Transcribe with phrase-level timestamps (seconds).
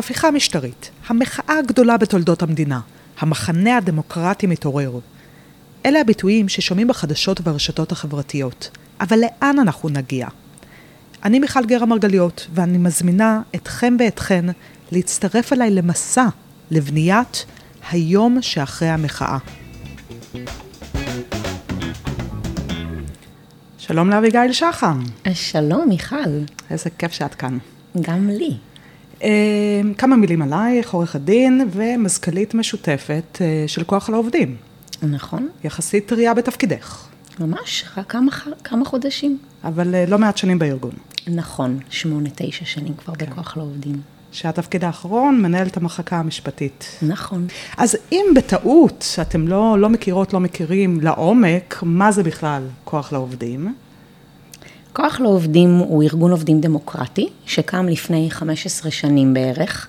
[0.00, 2.80] הפיכה משטרית, המחאה הגדולה בתולדות המדינה,
[3.18, 4.98] המחנה הדמוקרטי מתעורר.
[5.86, 8.70] אלה הביטויים ששומעים בחדשות וברשתות החברתיות.
[9.00, 10.28] אבל לאן אנחנו נגיע?
[11.24, 14.44] אני מיכל גרה מרגליות, ואני מזמינה אתכם ואתכן
[14.92, 16.26] להצטרף אליי למסע
[16.70, 17.46] לבניית
[17.90, 19.38] היום שאחרי המחאה.
[23.78, 25.00] שלום לאביגיל שחם.
[25.34, 26.16] שלום, מיכל.
[26.70, 27.58] איזה כיף שאת כאן.
[28.00, 28.69] גם לי.
[29.22, 34.56] אה, כמה מילים עלייך, עורכת דין ומזכ"לית משותפת אה, של כוח לעובדים.
[35.02, 35.48] נכון.
[35.64, 37.06] יחסית טריה בתפקידך.
[37.40, 38.30] ממש, רק כמה,
[38.64, 39.38] כמה חודשים.
[39.64, 40.92] אבל אה, לא מעט שנים בארגון.
[41.28, 43.26] נכון, שמונה, תשע שנים כבר כן.
[43.26, 44.00] בכוח לעובדים.
[44.32, 46.98] שהתפקיד האחרון מנהל את המחלקה המשפטית.
[47.02, 47.46] נכון.
[47.76, 53.74] אז אם בטעות אתם לא, לא מכירות, לא מכירים לעומק, מה זה בכלל כוח לעובדים?
[54.92, 59.88] כוח לעובדים הוא ארגון עובדים דמוקרטי, שקם לפני 15 שנים בערך.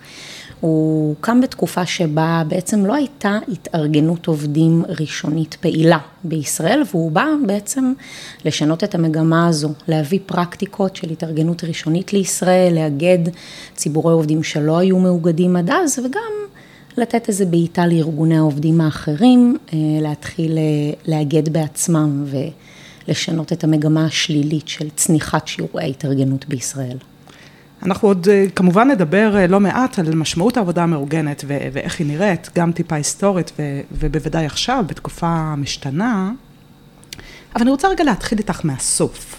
[0.60, 7.94] הוא קם בתקופה שבה בעצם לא הייתה התארגנות עובדים ראשונית פעילה בישראל, והוא בא בעצם
[8.46, 13.20] לשנות את המגמה הזו, להביא פרקטיקות של התארגנות ראשונית לישראל, לאגד
[13.76, 16.32] ציבורי עובדים שלא היו מאוגדים עד אז, וגם
[16.98, 20.64] לתת איזה בעיטה לארגוני העובדים האחרים, אה, להתחיל אה,
[21.08, 22.26] לאגד בעצמם
[23.12, 26.98] ולשנות את המגמה השלילית של צניחת שיעורי ההתארגנות בישראל.
[27.84, 32.50] אנחנו עוד אה, כמובן נדבר אה, לא מעט על משמעות העבודה המאורגנת ואיך היא נראית,
[32.56, 33.52] גם טיפה היסטורית
[33.92, 36.32] ובוודאי עכשיו, בתקופה משתנה.
[37.56, 39.36] אבל אני רוצה רגע להתחיל איתך מהסוף.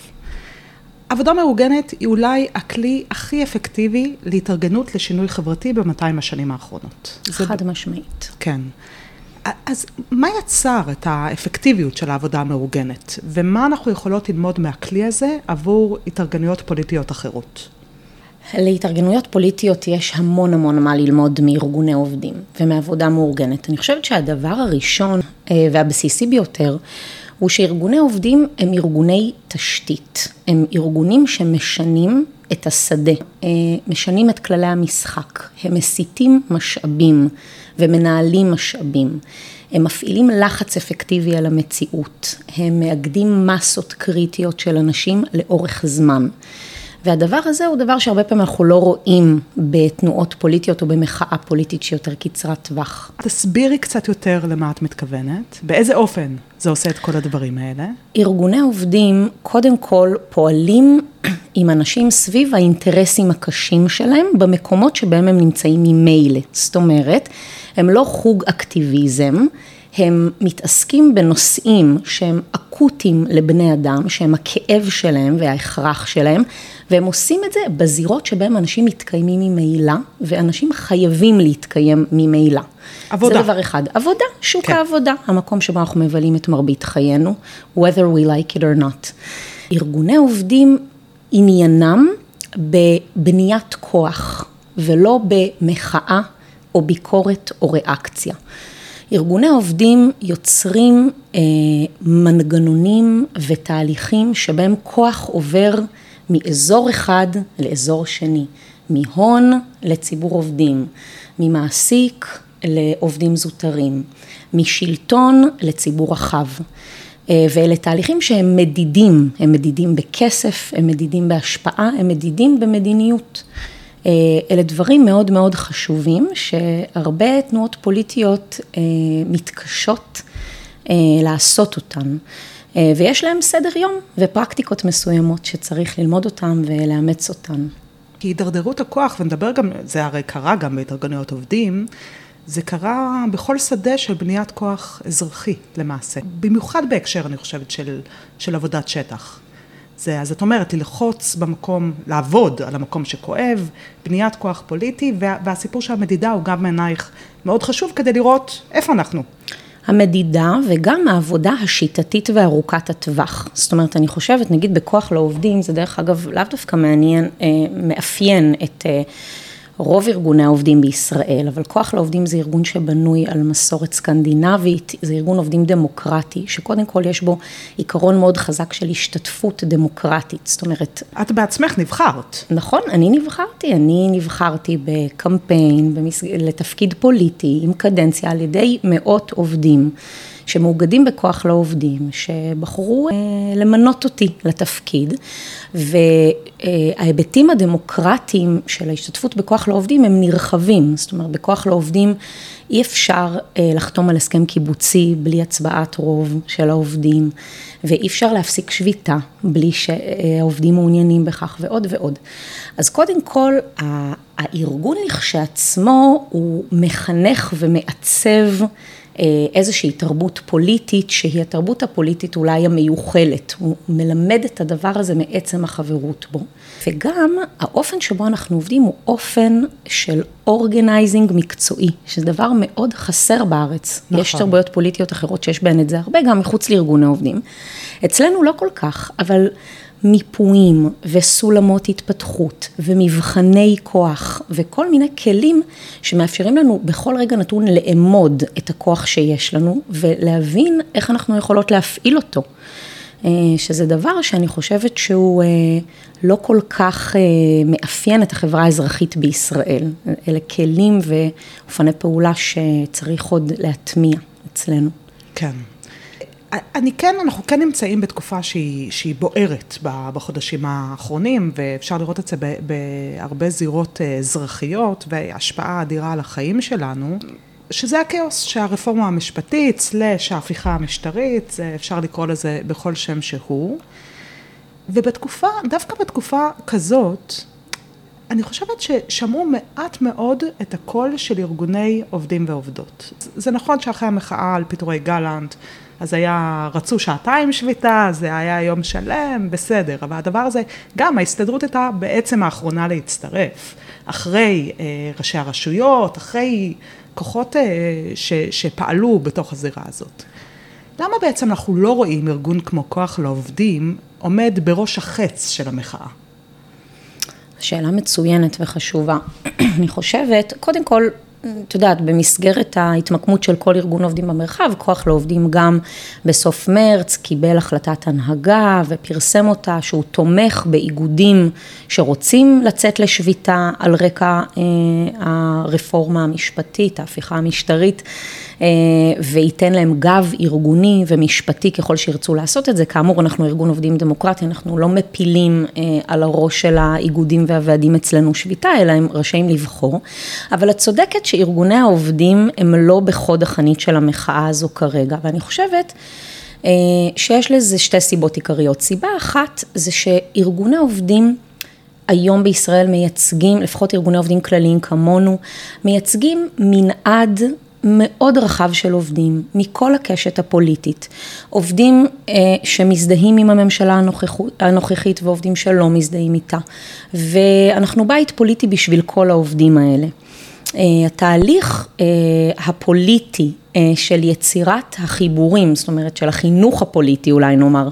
[1.08, 7.18] עבודה מאורגנת היא אולי הכלי הכי אפקטיבי להתארגנות לשינוי חברתי ב-200 השנים האחרונות.
[7.30, 7.64] חד זה...
[7.64, 8.30] משמעית.
[8.40, 8.60] כן.
[9.66, 15.98] אז מה יצר את האפקטיביות של העבודה המאורגנת, ומה אנחנו יכולות ללמוד מהכלי הזה עבור
[16.06, 17.68] התארגנויות פוליטיות אחרות?
[18.58, 23.68] להתארגנויות פוליטיות יש המון המון מה ללמוד מארגוני עובדים ומעבודה מאורגנת.
[23.68, 26.76] אני חושבת שהדבר הראשון אה, והבסיסי ביותר
[27.38, 33.12] הוא שארגוני עובדים הם ארגוני תשתית, הם ארגונים שמשנים את השדה,
[33.44, 33.48] אה,
[33.86, 37.28] משנים את כללי המשחק, הם מסיטים משאבים
[37.78, 39.18] ומנהלים משאבים.
[39.72, 46.28] הם מפעילים לחץ אפקטיבי על המציאות, הם מאגדים מסות קריטיות של אנשים לאורך זמן.
[47.04, 51.96] והדבר הזה הוא דבר שהרבה פעמים אנחנו לא רואים בתנועות פוליטיות או במחאה פוליטית שהיא
[51.96, 53.12] יותר קצרת טווח.
[53.22, 57.86] תסבירי קצת יותר למה את מתכוונת, באיזה אופן זה עושה את כל הדברים האלה?
[58.16, 61.00] ארגוני עובדים קודם כל פועלים
[61.54, 66.40] עם אנשים סביב האינטרסים הקשים שלהם במקומות שבהם הם נמצאים ממילא.
[66.52, 67.28] זאת אומרת,
[67.76, 69.46] הם לא חוג אקטיביזם,
[69.98, 76.42] הם מתעסקים בנושאים שהם אקוטיים לבני אדם, שהם הכאב שלהם וההכרח שלהם,
[76.90, 82.60] והם עושים את זה בזירות שבהם אנשים מתקיימים ממילא, ואנשים חייבים להתקיים ממילא.
[83.10, 83.34] עבודה.
[83.34, 83.82] זה דבר אחד.
[83.94, 84.72] עבודה, שוק כן.
[84.72, 87.34] העבודה, המקום שבו אנחנו מבלים את מרבית חיינו,
[87.78, 89.12] whether we like it or not.
[89.72, 90.78] ארגוני עובדים,
[91.32, 92.08] עניינם
[92.56, 94.44] בבניית כוח,
[94.76, 96.20] ולא במחאה
[96.74, 98.34] או ביקורת או ריאקציה.
[99.12, 101.40] ארגוני עובדים יוצרים אה,
[102.00, 105.74] מנגנונים ותהליכים שבהם כוח עובר
[106.30, 107.26] מאזור אחד
[107.58, 108.46] לאזור שני,
[108.90, 110.86] מהון לציבור עובדים,
[111.38, 114.02] ממעסיק לעובדים זוטרים,
[114.54, 116.46] משלטון לציבור רחב.
[117.30, 123.42] אה, ואלה תהליכים שהם מדידים, הם מדידים בכסף, הם מדידים בהשפעה, הם מדידים במדיניות.
[124.06, 124.12] אה,
[124.50, 128.82] אלה דברים מאוד מאוד חשובים, שהרבה תנועות פוליטיות אה,
[129.26, 130.22] מתקשות
[131.22, 132.16] לעשות אותן.
[132.96, 137.66] ויש להם סדר יום ופרקטיקות מסוימות שצריך ללמוד אותן ולאמץ אותן.
[138.20, 141.86] כי הידרדרות הכוח, ונדבר גם, זה הרי קרה גם בהתארגנויות עובדים,
[142.46, 146.20] זה קרה בכל שדה של בניית כוח אזרחי למעשה.
[146.40, 148.00] במיוחד בהקשר, אני חושבת, של,
[148.38, 149.40] של עבודת שטח.
[149.98, 153.70] זה, אז את אומרת, ללחוץ במקום, לעבוד על המקום שכואב,
[154.06, 157.10] בניית כוח פוליטי, וה, והסיפור של המדידה הוא גם בעינייך
[157.44, 159.22] מאוד חשוב כדי לראות איפה אנחנו.
[159.86, 163.48] המדידה וגם העבודה השיטתית וארוכת הטווח.
[163.54, 168.54] זאת אומרת, אני חושבת, נגיד בכוח לעובדים, זה דרך אגב לאו דווקא מעניין, אה, מאפיין
[168.64, 168.86] את...
[168.86, 169.02] אה,
[169.78, 175.38] רוב ארגוני העובדים בישראל, אבל כוח לעובדים זה ארגון שבנוי על מסורת סקנדינבית, זה ארגון
[175.38, 177.38] עובדים דמוקרטי, שקודם כל יש בו
[177.76, 181.02] עיקרון מאוד חזק של השתתפות דמוקרטית, זאת אומרת...
[181.22, 182.36] את בעצמך נבחרת.
[182.50, 186.22] נכון, אני נבחרתי, אני נבחרתי בקמפיין, במס...
[186.22, 189.90] לתפקיד פוליטי, עם קדנציה, על ידי מאות עובדים.
[190.46, 193.14] שמאוגדים בכוח לעובדים, שבחרו אה,
[193.56, 195.14] למנות אותי לתפקיד,
[195.74, 202.14] וההיבטים הדמוקרטיים של ההשתתפות בכוח לעובדים הם נרחבים, זאת אומרת בכוח לעובדים
[202.70, 207.30] אי אפשר אה, לחתום על הסכם קיבוצי בלי הצבעת רוב של העובדים,
[207.84, 212.18] ואי אפשר להפסיק שביתה בלי שהעובדים מעוניינים בכך ועוד ועוד.
[212.76, 213.54] אז קודם כל,
[214.38, 218.64] הארגון לכשעצמו הוא מחנך ומעצב
[219.54, 226.26] איזושהי תרבות פוליטית, שהיא התרבות הפוליטית אולי המיוחלת, הוא מלמד את הדבר הזה מעצם החברות
[226.30, 226.40] בו.
[226.86, 234.02] וגם האופן שבו אנחנו עובדים הוא אופן של organizing מקצועי, שזה דבר מאוד חסר בארץ.
[234.10, 234.20] נכון.
[234.20, 237.40] יש תרבויות פוליטיות אחרות שיש בהן את זה הרבה, גם מחוץ לארגוני עובדים.
[238.04, 239.48] אצלנו לא כל כך, אבל
[240.04, 245.62] מיפויים וסולמות התפתחות ומבחני כוח וכל מיני כלים
[246.02, 252.16] שמאפשרים לנו בכל רגע נתון לאמוד את הכוח שיש לנו ולהבין איך אנחנו יכולות להפעיל
[252.16, 252.42] אותו.
[253.24, 255.48] אה, שזה דבר שאני חושבת שהוא אה,
[256.22, 257.20] לא כל כך אה,
[257.66, 259.92] מאפיין את החברה האזרחית בישראל.
[260.28, 264.18] אלה כלים ואופני פעולה שצריך עוד להטמיע
[264.52, 264.90] אצלנו.
[265.34, 265.52] כן.
[266.52, 272.36] אני כן, אנחנו כן נמצאים בתקופה שהיא, שהיא בוערת בחודשים האחרונים, ואפשר לראות את זה
[272.60, 277.18] בהרבה זירות אה, אזרחיות והשפעה אדירה על החיים שלנו,
[277.70, 283.78] שזה הכאוס שהרפורמה המשפטית, סלאש ההפיכה המשטרית, אפשר לקרוא לזה בכל שם שהוא.
[284.88, 287.34] ובתקופה, דווקא בתקופה כזאת,
[288.30, 293.12] אני חושבת ששמעו מעט מאוד את הקול של ארגוני עובדים ועובדות.
[293.36, 295.54] זה נכון שאחרי המחאה על פיטורי גלנט,
[296.02, 300.62] אז היה, רצו שעתיים שביתה, זה היה יום שלם, בסדר, אבל הדבר הזה,
[300.98, 303.74] גם ההסתדרות הייתה בעצם האחרונה להצטרף,
[304.06, 304.84] אחרי אה,
[305.18, 306.74] ראשי הרשויות, אחרי
[307.14, 307.62] כוחות אה,
[308.14, 310.22] ש, שפעלו בתוך הזירה הזאת.
[310.98, 316.06] למה בעצם אנחנו לא רואים ארגון כמו כוח לעובדים עומד בראש החץ של המחאה?
[317.58, 319.18] שאלה מצוינת וחשובה.
[319.76, 321.02] אני חושבת, קודם כל,
[321.68, 325.78] את יודעת, במסגרת ההתמקמות של כל ארגון עובדים במרחב, כוח לעובדים גם
[326.24, 331.50] בסוף מרץ קיבל החלטת הנהגה ופרסם אותה שהוא תומך באיגודים
[331.88, 334.62] שרוצים לצאת לשביתה על רקע אה,
[335.20, 338.02] הרפורמה המשפטית, ההפיכה המשטרית.
[338.62, 338.68] אה,
[339.22, 342.84] וייתן להם גב ארגוני ומשפטי ככל שירצו לעשות את זה.
[342.84, 348.34] כאמור, אנחנו ארגון עובדים דמוקרטי, אנחנו לא מפילים אה, על הראש של האיגודים והוועדים אצלנו
[348.34, 350.00] שביתה, אלא הם רשאים לבחור.
[350.52, 355.92] אבל את צודקת שארגוני העובדים הם לא בחוד החנית של המחאה הזו כרגע, ואני חושבת...
[356.64, 356.70] אה,
[357.16, 358.80] שיש לזה שתי סיבות עיקריות.
[358.80, 361.36] סיבה אחת זה שארגוני עובדים
[362.08, 365.38] היום בישראל מייצגים, לפחות ארגוני עובדים כלליים כמונו,
[365.84, 367.40] מייצגים מנעד
[367.84, 371.08] מאוד רחב של עובדים, מכל הקשת הפוליטית.
[371.50, 372.34] עובדים אה,
[372.64, 374.00] שמזדהים עם הממשלה
[374.60, 376.58] הנוכחית ועובדים שלא מזדהים איתה.
[377.14, 380.06] ואנחנו בית פוליטי בשביל כל העובדים האלה.
[380.76, 382.06] אה, התהליך אה,
[382.66, 387.88] הפוליטי אה, של יצירת החיבורים, זאת אומרת של החינוך הפוליטי אולי נאמר,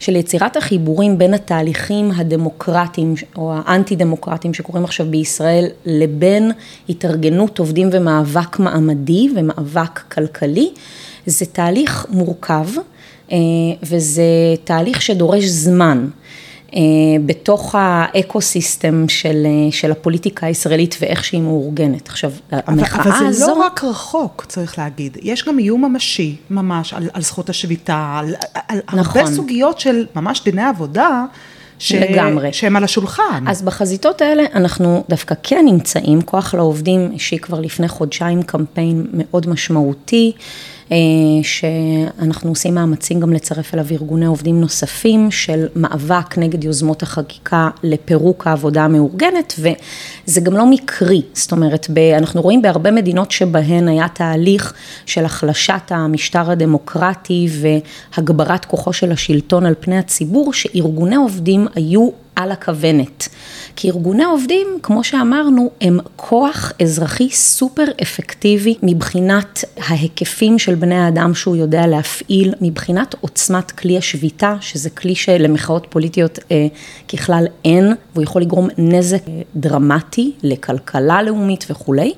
[0.00, 6.52] של יצירת החיבורים בין התהליכים הדמוקרטיים או האנטי דמוקרטיים שקורים עכשיו בישראל לבין
[6.88, 10.70] התארגנות עובדים ומאבק מעמדי ומאבק כלכלי,
[11.26, 12.66] זה תהליך מורכב
[13.82, 14.22] וזה
[14.64, 16.08] תהליך שדורש זמן.
[16.74, 16.80] אה,
[17.26, 22.08] בתוך האקו-סיסטם של, אה, של הפוליטיקה הישראלית ואיך שהיא מאורגנת.
[22.08, 23.24] עכשיו, המחאה הזו...
[23.24, 25.16] אבל זה לא רק רחוק, צריך להגיד.
[25.22, 28.34] יש גם איום ממשי, ממש, על, על זכות השביתה, על,
[28.68, 29.20] על נכון.
[29.20, 31.24] הרבה סוגיות של ממש דיני עבודה.
[31.78, 31.92] ש...
[31.92, 32.52] לגמרי.
[32.52, 33.44] שהם על השולחן.
[33.46, 39.48] אז בחזיתות האלה אנחנו דווקא כן נמצאים, כוח לעובדים השיק כבר לפני חודשיים קמפיין מאוד
[39.48, 40.32] משמעותי.
[40.92, 40.96] אה,
[41.42, 48.46] שאנחנו עושים מאמצים גם לצרף אליו ארגוני עובדים נוספים של מאבק נגד יוזמות החקיקה לפירוק
[48.46, 54.72] העבודה המאורגנת, וזה גם לא מקרי, זאת אומרת, אנחנו רואים בהרבה מדינות שבהן היה תהליך
[55.06, 62.52] של החלשת המשטר הדמוקרטי והגברת כוחו של השלטון על פני הציבור, שארגוני עובדים היו על
[62.52, 63.28] הכוונת.
[63.76, 71.34] כי ארגוני עובדים, כמו שאמרנו, הם כוח אזרחי סופר אפקטיבי מבחינת ההיקפים של בני האדם
[71.34, 76.66] שהוא יודע להפעיל, מבחינת עוצמת כלי השביתה, שזה כלי שלמחאות פוליטיות אה,
[77.08, 82.12] ככלל אין, והוא יכול לגרום נזק אה, דרמטי לכלכלה לאומית וכולי.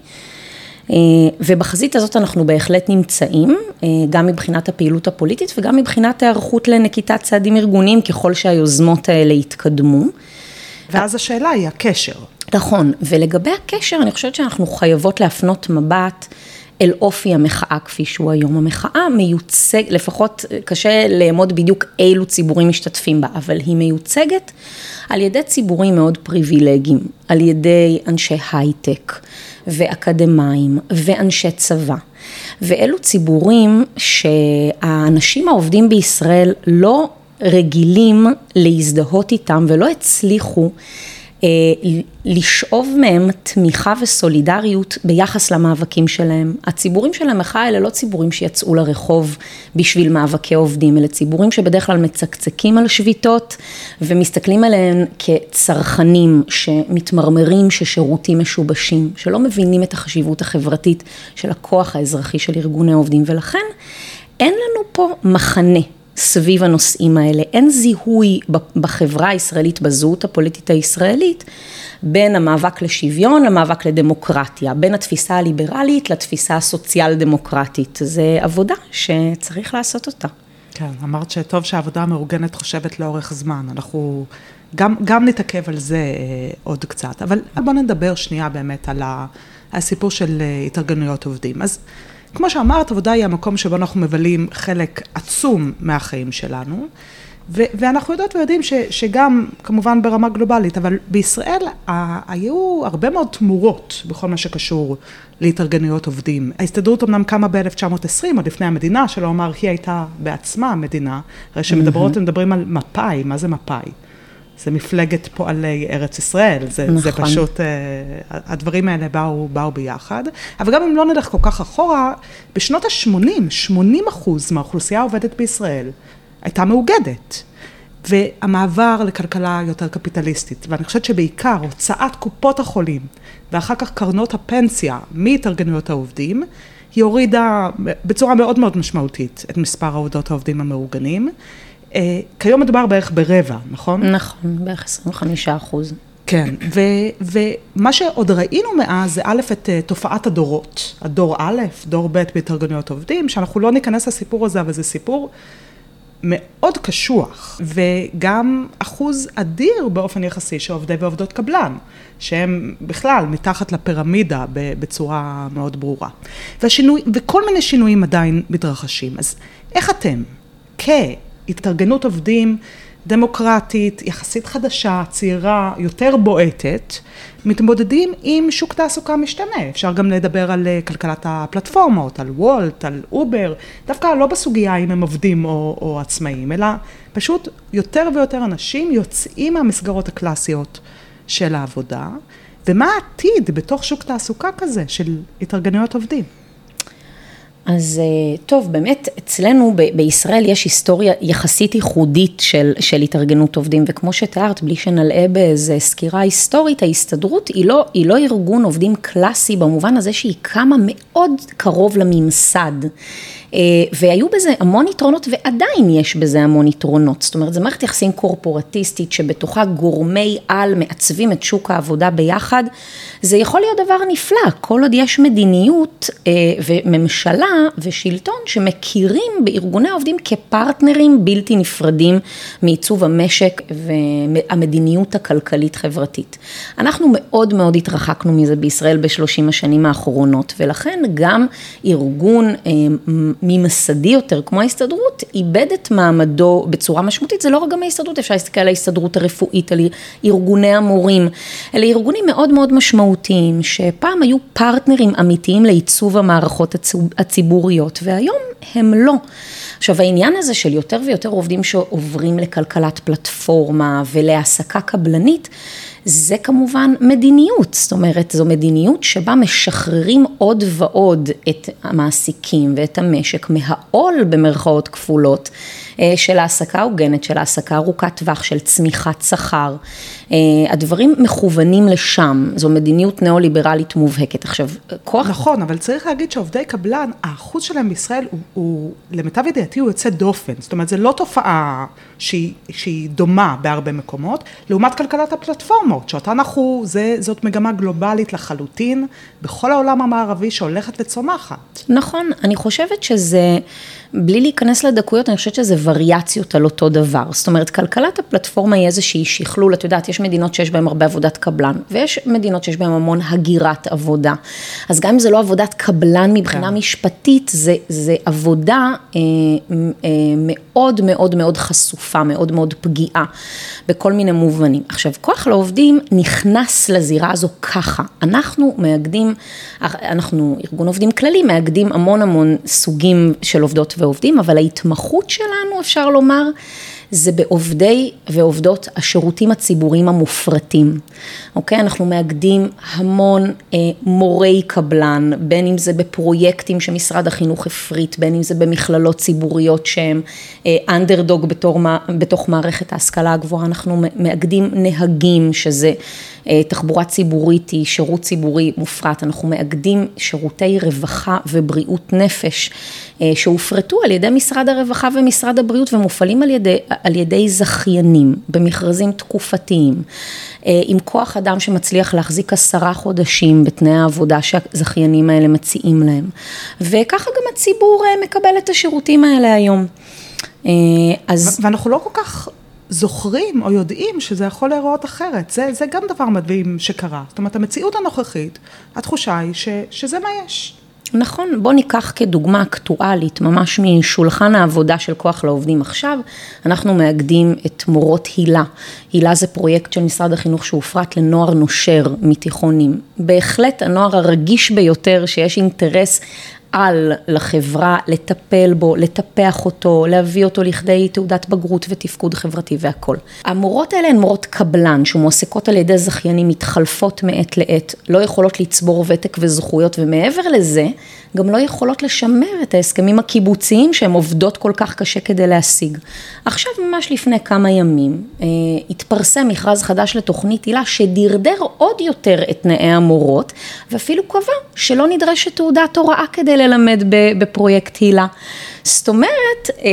[0.90, 0.96] אה,
[1.40, 7.56] ובחזית הזאת אנחנו בהחלט נמצאים, אה, גם מבחינת הפעילות הפוליטית וגם מבחינת היערכות לנקיטת צעדים
[7.56, 10.04] ארגוניים ככל שהיוזמות האלה יתקדמו.
[10.90, 12.12] ואז השאלה היא הקשר.
[12.54, 16.26] נכון, ולגבי הקשר, אני חושבת שאנחנו חייבות להפנות מבט
[16.80, 18.56] אל אופי המחאה כפי שהוא היום.
[18.56, 24.52] המחאה מיוצג, לפחות קשה לאמוד בדיוק אילו ציבורים משתתפים בה, אבל היא מיוצגת
[25.08, 29.12] על ידי ציבורים מאוד פריבילגיים, על ידי אנשי הייטק
[29.66, 31.96] ואקדמאים ואנשי צבא.
[32.62, 37.08] ואלו ציבורים שהאנשים העובדים בישראל לא
[37.42, 40.70] רגילים להזדהות איתם ולא הצליחו
[42.24, 46.54] לשאוב מהם תמיכה וסולידריות ביחס למאבקים שלהם.
[46.64, 49.36] הציבורים של המחאה האלה לא ציבורים שיצאו לרחוב
[49.76, 53.56] בשביל מאבקי עובדים, אלה ציבורים שבדרך כלל מצקצקים על שביתות
[54.02, 61.02] ומסתכלים עליהם כצרכנים שמתמרמרים ששירותים משובשים, שלא מבינים את החשיבות החברתית
[61.34, 63.58] של הכוח האזרחי של ארגוני עובדים ולכן
[64.40, 65.80] אין לנו פה מחנה.
[66.16, 67.42] סביב הנושאים האלה.
[67.52, 68.40] אין זיהוי
[68.76, 71.44] בחברה הישראלית, בזהות הפוליטית הישראלית,
[72.02, 77.98] בין המאבק לשוויון למאבק לדמוקרטיה, בין התפיסה הליברלית לתפיסה הסוציאל דמוקרטית.
[78.02, 80.28] זה עבודה שצריך לעשות אותה.
[80.74, 83.66] כן, אמרת שטוב שהעבודה המאורגנת חושבת לאורך זמן.
[83.70, 84.24] אנחנו
[84.74, 89.02] גם, גם נתעכב על זה אה, עוד קצת, אבל בואו נדבר שנייה באמת על
[89.72, 91.62] הסיפור של אה, התארגנויות עובדים.
[91.62, 91.78] אז
[92.34, 96.86] כמו שאמרת, עבודה היא המקום שבו אנחנו מבלים חלק עצום מהחיים שלנו,
[97.50, 103.26] ו- ואנחנו יודעות ויודעים ש- שגם, כמובן ברמה גלובלית, אבל בישראל ה- היו הרבה מאוד
[103.30, 104.96] תמורות בכל מה שקשור
[105.40, 106.52] להתארגנויות עובדים.
[106.58, 111.20] ההסתדרות אמנם קמה ב-1920, עוד לפני המדינה, שלא אמר, היא הייתה בעצמה המדינה,
[111.54, 112.20] הרי שמדברות, mm-hmm.
[112.20, 113.90] מדברים על מפא"י, מה זה מפא"י?
[114.64, 117.00] זה מפלגת פועלי ארץ ישראל, זה, נכון.
[117.00, 117.62] זה פשוט, uh,
[118.30, 120.24] הדברים האלה באו, באו ביחד.
[120.60, 122.12] אבל גם אם לא נלך כל כך אחורה,
[122.54, 125.90] בשנות ה-80, 80 אחוז מהאוכלוסייה העובדת בישראל
[126.42, 127.42] הייתה מאוגדת.
[128.08, 133.00] והמעבר לכלכלה יותר קפיטליסטית, ואני חושבת שבעיקר הוצאת קופות החולים
[133.52, 136.42] ואחר כך קרנות הפנסיה מהתארגנויות העובדים,
[136.94, 137.68] היא הורידה
[138.04, 141.30] בצורה מאוד מאוד משמעותית את מספר העובדות העובדים המאורגנים.
[141.94, 144.06] אה, כיום מדובר בערך ברבע, נכון?
[144.06, 145.94] נכון, בערך 25 אחוז.
[146.26, 146.80] כן, ו,
[147.20, 152.90] ומה שעוד ראינו מאז זה א', את אה, תופעת הדורות, הדור א', דור ב' בהתארגנויות
[152.90, 155.30] עובדים, שאנחנו לא ניכנס לסיפור הזה, אבל זה סיפור
[156.22, 161.76] מאוד קשוח, וגם אחוז אדיר באופן יחסי של עובדי ועובדות קבלן,
[162.18, 166.08] שהם בכלל מתחת לפירמידה בצורה מאוד ברורה.
[166.62, 169.12] והשינוי, וכל מיני שינויים עדיין מתרחשים.
[169.18, 169.36] אז
[169.74, 170.22] איך אתם,
[170.78, 170.88] כ...
[171.50, 172.56] התארגנות עובדים
[173.06, 176.94] דמוקרטית, יחסית חדשה, צעירה, יותר בועטת,
[177.44, 179.68] מתמודדים עם שוק תעסוקה משתנה.
[179.70, 183.54] אפשר גם לדבר על אה, כלכלת הפלטפורמות, על וולט, על אובר,
[183.86, 186.66] דווקא לא בסוגיה אם הם עובדים או, או עצמאים, אלא
[187.12, 190.80] פשוט יותר ויותר אנשים יוצאים מהמסגרות הקלאסיות
[191.26, 192.08] של העבודה,
[192.68, 196.24] ומה העתיד בתוך שוק תעסוקה כזה של התארגנויות עובדים?
[197.66, 203.84] אז אה, טוב, באמת אצלנו ב- בישראל יש היסטוריה יחסית ייחודית של, של התארגנות עובדים,
[203.88, 209.56] וכמו שתיארת, בלי שנלאה באיזה סקירה היסטורית, ההסתדרות היא לא, היא לא ארגון עובדים קלאסי
[209.56, 212.72] במובן הזה שהיא קמה מאוד קרוב לממסד.
[213.54, 213.60] אה,
[213.92, 219.12] והיו בזה המון יתרונות ועדיין יש בזה המון יתרונות, זאת אומרת זו מערכת יחסים קורפורטיסטית
[219.12, 222.64] שבתוכה גורמי על מעצבים את שוק העבודה ביחד,
[223.22, 226.32] זה יכול להיות דבר נפלא, כל עוד יש מדיניות אה,
[226.66, 227.46] וממשלה
[227.78, 232.18] ושלטון שמכירים בארגוני העובדים כפרטנרים בלתי נפרדים
[232.62, 236.38] מעיצוב המשק והמדיניות הכלכלית חברתית.
[236.78, 241.46] אנחנו מאוד מאוד התרחקנו מזה בישראל בשלושים השנים האחרונות ולכן גם
[241.84, 242.72] ארגון אה,
[243.42, 248.34] ממסדי יותר, כמו ההסתדרות, איבד את מעמדו בצורה משמעותית, זה לא רק גם ההסתדרות, אפשר
[248.34, 249.80] להסתכל על ההסתדרות הרפואית, על
[250.24, 251.28] ארגוני המורים,
[251.74, 256.74] אלה ארגונים מאוד מאוד משמעותיים, שפעם היו פרטנרים אמיתיים לעיצוב המערכות
[257.18, 258.38] הציבוריות, והיום
[258.74, 259.14] הם לא.
[259.78, 265.48] עכשיו העניין הזה של יותר ויותר עובדים שעוברים לכלכלת פלטפורמה ולהעסקה קבלנית,
[266.10, 273.46] זה כמובן מדיניות, זאת אומרת זו מדיניות שבה משחררים עוד ועוד את המעסיקים ואת המשק
[273.50, 275.50] מהעול במרכאות כפולות
[276.16, 279.76] של העסקה הוגנת, של העסקה ארוכת טווח, של צמיחת שכר.
[280.32, 280.36] אה,
[280.70, 284.44] הדברים מכוונים לשם, זו מדיניות ניאו-ליברלית מובהקת.
[284.44, 284.68] עכשיו,
[285.04, 285.30] כוח...
[285.30, 290.10] נכון, אבל צריך להגיד שעובדי קבלן, האחוז שלהם בישראל הוא, הוא למיטב ידיעתי, הוא יוצא
[290.10, 290.52] דופן.
[290.58, 291.86] זאת אומרת, זו לא תופעה
[292.18, 296.08] שהיא, שהיא דומה בהרבה מקומות, לעומת כלכלת הפלטפורמות.
[296.08, 299.06] שאותה אנחנו, זה, זאת מגמה גלובלית לחלוטין,
[299.42, 301.80] בכל העולם המערבי שהולכת וצומחת.
[301.88, 303.58] נכון, אני חושבת שזה,
[304.14, 307.24] בלי להיכנס לדקויות, אני חושבת שזה וריאציות על אותו דבר.
[307.30, 311.36] זאת אומרת, כלכלת הפלטפורמה היא איזושהי שכלול, את יודעת, יש מדינות שיש בהן הרבה עבודת
[311.36, 314.34] קבלן, ויש מדינות שיש בהן המון הגירת עבודה.
[314.88, 316.74] אז גם אם זה לא עבודת קבלן מבחינה כן.
[316.74, 319.20] משפטית, זה, זה עבודה אה,
[320.04, 323.24] אה, מאוד מאוד מאוד חשופה, מאוד מאוד פגיעה,
[323.88, 324.82] בכל מיני מובנים.
[324.88, 329.34] עכשיו, כוח לעובדים נכנס לזירה הזו ככה, אנחנו מאגדים,
[329.82, 336.10] אנחנו ארגון עובדים כללי, מאגדים המון המון סוגים של עובדות ועובדים, אבל ההתמחות שלנו, אפשר
[336.10, 336.42] לומר,
[337.10, 340.98] זה בעובדי ועובדות השירותים הציבוריים המופרטים,
[341.56, 341.80] אוקיי?
[341.80, 348.42] אנחנו מאגדים המון אה, מורי קבלן, בין אם זה בפרויקטים שמשרד החינוך הפריט, בין אם
[348.42, 349.88] זה במכללות ציבוריות
[350.66, 351.80] אה, אנדרדוג בתור,
[352.18, 355.94] בתוך מערכת ההשכלה הגבוהה, אנחנו מאגדים נהגים, שזה אה,
[356.68, 362.70] תחבורה ציבורית היא שירות ציבורי מופרט, אנחנו מאגדים שירותי רווחה ובריאות נפש
[363.22, 369.12] אה, שהופרטו על ידי משרד הרווחה ומשרד הבריאות ומופעלים על ידי, על ידי זכיינים במכרזים
[369.12, 370.02] תקופתיים,
[370.66, 376.30] אה, עם כוח אדם שמצליח להחזיק עשרה חודשים בתנאי העבודה שהזכיינים האלה מציעים להם.
[376.80, 379.86] וככה גם הציבור מקבל את השירותים האלה היום.
[381.26, 381.58] אז...
[381.62, 382.48] ואנחנו לא כל כך
[382.90, 385.50] זוכרים או יודעים שזה יכול להיראות אחרת.
[385.50, 387.22] זה, זה גם דבר מדהים שקרה.
[387.28, 388.58] זאת אומרת, המציאות הנוכחית,
[388.96, 390.76] התחושה היא ש, שזה מה יש.
[391.14, 396.18] נכון, בוא ניקח כדוגמה אקטואלית, ממש משולחן העבודה של כוח לעובדים עכשיו,
[396.66, 398.64] אנחנו מאגדים את מורות הילה.
[399.12, 403.00] הילה זה פרויקט של משרד החינוך שהופרט לנוער נושר מתיכונים.
[403.18, 406.20] בהחלט הנוער הרגיש ביותר שיש אינטרס
[406.72, 413.16] על לחברה לטפל בו, לטפח אותו, להביא אותו לכדי תעודת בגרות ותפקוד חברתי והכל.
[413.44, 419.04] המורות האלה הן מורות קבלן שמועסקות על ידי זכיינים, מתחלפות מעת לעת, לא יכולות לצבור
[419.08, 420.86] ותק וזכויות ומעבר לזה
[421.36, 425.98] גם לא יכולות לשמר את ההסכמים הקיבוציים שהן עובדות כל כך קשה כדי להשיג.
[426.44, 428.46] עכשיו ממש לפני כמה ימים אה,
[428.90, 433.52] התפרסם מכרז חדש לתוכנית הילה שדרדר עוד יותר את תנאי המורות
[433.90, 437.04] ואפילו קבע שלא נדרשת תעודת הוראה כדי ללמד
[437.38, 438.26] בפרויקט הילה.
[438.84, 439.90] זאת אומרת, אה,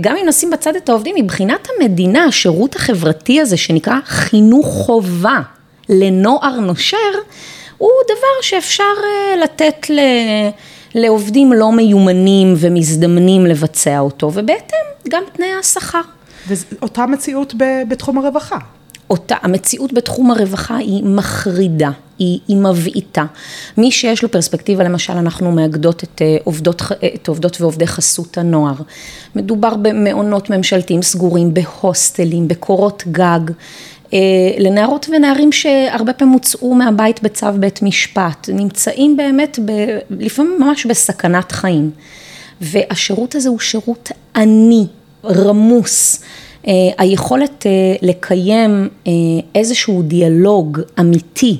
[0.00, 5.40] גם אם נשים בצד את העובדים, מבחינת המדינה, השירות החברתי הזה שנקרא חינוך חובה
[5.88, 6.96] לנוער נושר,
[7.78, 9.98] הוא דבר שאפשר אה, לתת ל...
[10.94, 16.00] לעובדים לא מיומנים ומזדמנים לבצע אותו, ובהתאם גם תנאי השכר.
[16.48, 17.54] ואותה מציאות
[17.88, 18.58] בתחום הרווחה.
[19.10, 23.24] אותה, המציאות בתחום הרווחה היא מחרידה, היא, היא מבעיטה.
[23.78, 26.82] מי שיש לו פרספקטיבה, למשל, אנחנו מאגדות את אה, עובדות,
[27.14, 28.74] את עובדות ועובדי חסות הנוער.
[29.34, 33.40] מדובר במעונות ממשלתיים סגורים, בהוסטלים, בקורות גג,
[34.58, 39.72] לנערות ונערים שהרבה פעמים הוצאו מהבית בצו בית משפט, נמצאים באמת ב,
[40.10, 41.90] לפעמים ממש בסכנת חיים.
[42.60, 44.86] והשירות הזה הוא שירות עני,
[45.24, 46.22] רמוס.
[46.66, 47.70] אה, היכולת אה,
[48.02, 48.88] לקיים
[49.54, 51.58] איזשהו דיאלוג אמיתי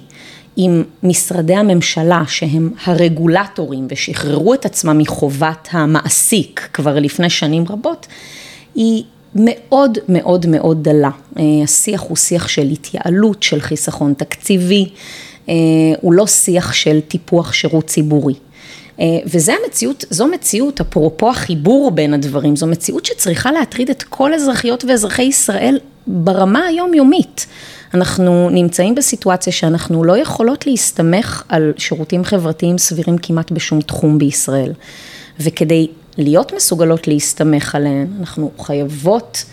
[0.56, 8.06] עם משרדי הממשלה שהם הרגולטורים ושחררו את עצמם מחובת המעסיק כבר לפני שנים רבות,
[8.74, 11.10] היא מאוד מאוד מאוד דלה.
[11.38, 14.88] אה, השיח הוא שיח של התייעלות, של חיסכון תקציבי,
[15.48, 15.54] אה,
[16.00, 18.34] הוא לא שיח של טיפוח שירות ציבורי.
[19.00, 24.34] אה, וזה המציאות, זו מציאות, אפרופו החיבור בין הדברים, זו מציאות שצריכה להטריד את כל
[24.34, 27.46] אזרחיות ואזרחי ישראל ברמה היומיומית.
[27.94, 34.72] אנחנו נמצאים בסיטואציה שאנחנו לא יכולות להסתמך על שירותים חברתיים סבירים כמעט בשום תחום בישראל.
[35.40, 35.86] וכדי
[36.20, 39.44] להיות מסוגלות להסתמך עליהן, אנחנו חייבות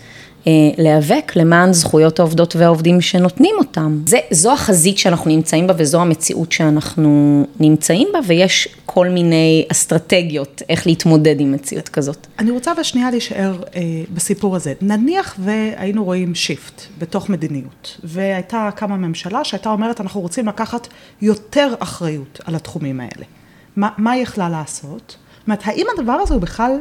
[0.46, 4.02] אה, להיאבק למען זכויות העובדות והעובדים שנותנים אותם.
[4.06, 10.62] זה, זו החזית שאנחנו נמצאים בה וזו המציאות שאנחנו נמצאים בה ויש כל מיני אסטרטגיות
[10.68, 12.26] איך להתמודד עם מציאות כזאת.
[12.38, 13.80] אני רוצה בשנייה להישאר אה,
[14.14, 14.72] בסיפור הזה.
[14.82, 20.88] נניח והיינו רואים שיפט בתוך מדיניות והייתה קמה ממשלה שהייתה אומרת אנחנו רוצים לקחת
[21.22, 23.24] יותר אחריות על התחומים האלה.
[23.76, 25.16] מה, מה היא יכלה לעשות?
[25.48, 26.78] אומרת, האם הדבר הזה הוא בכלל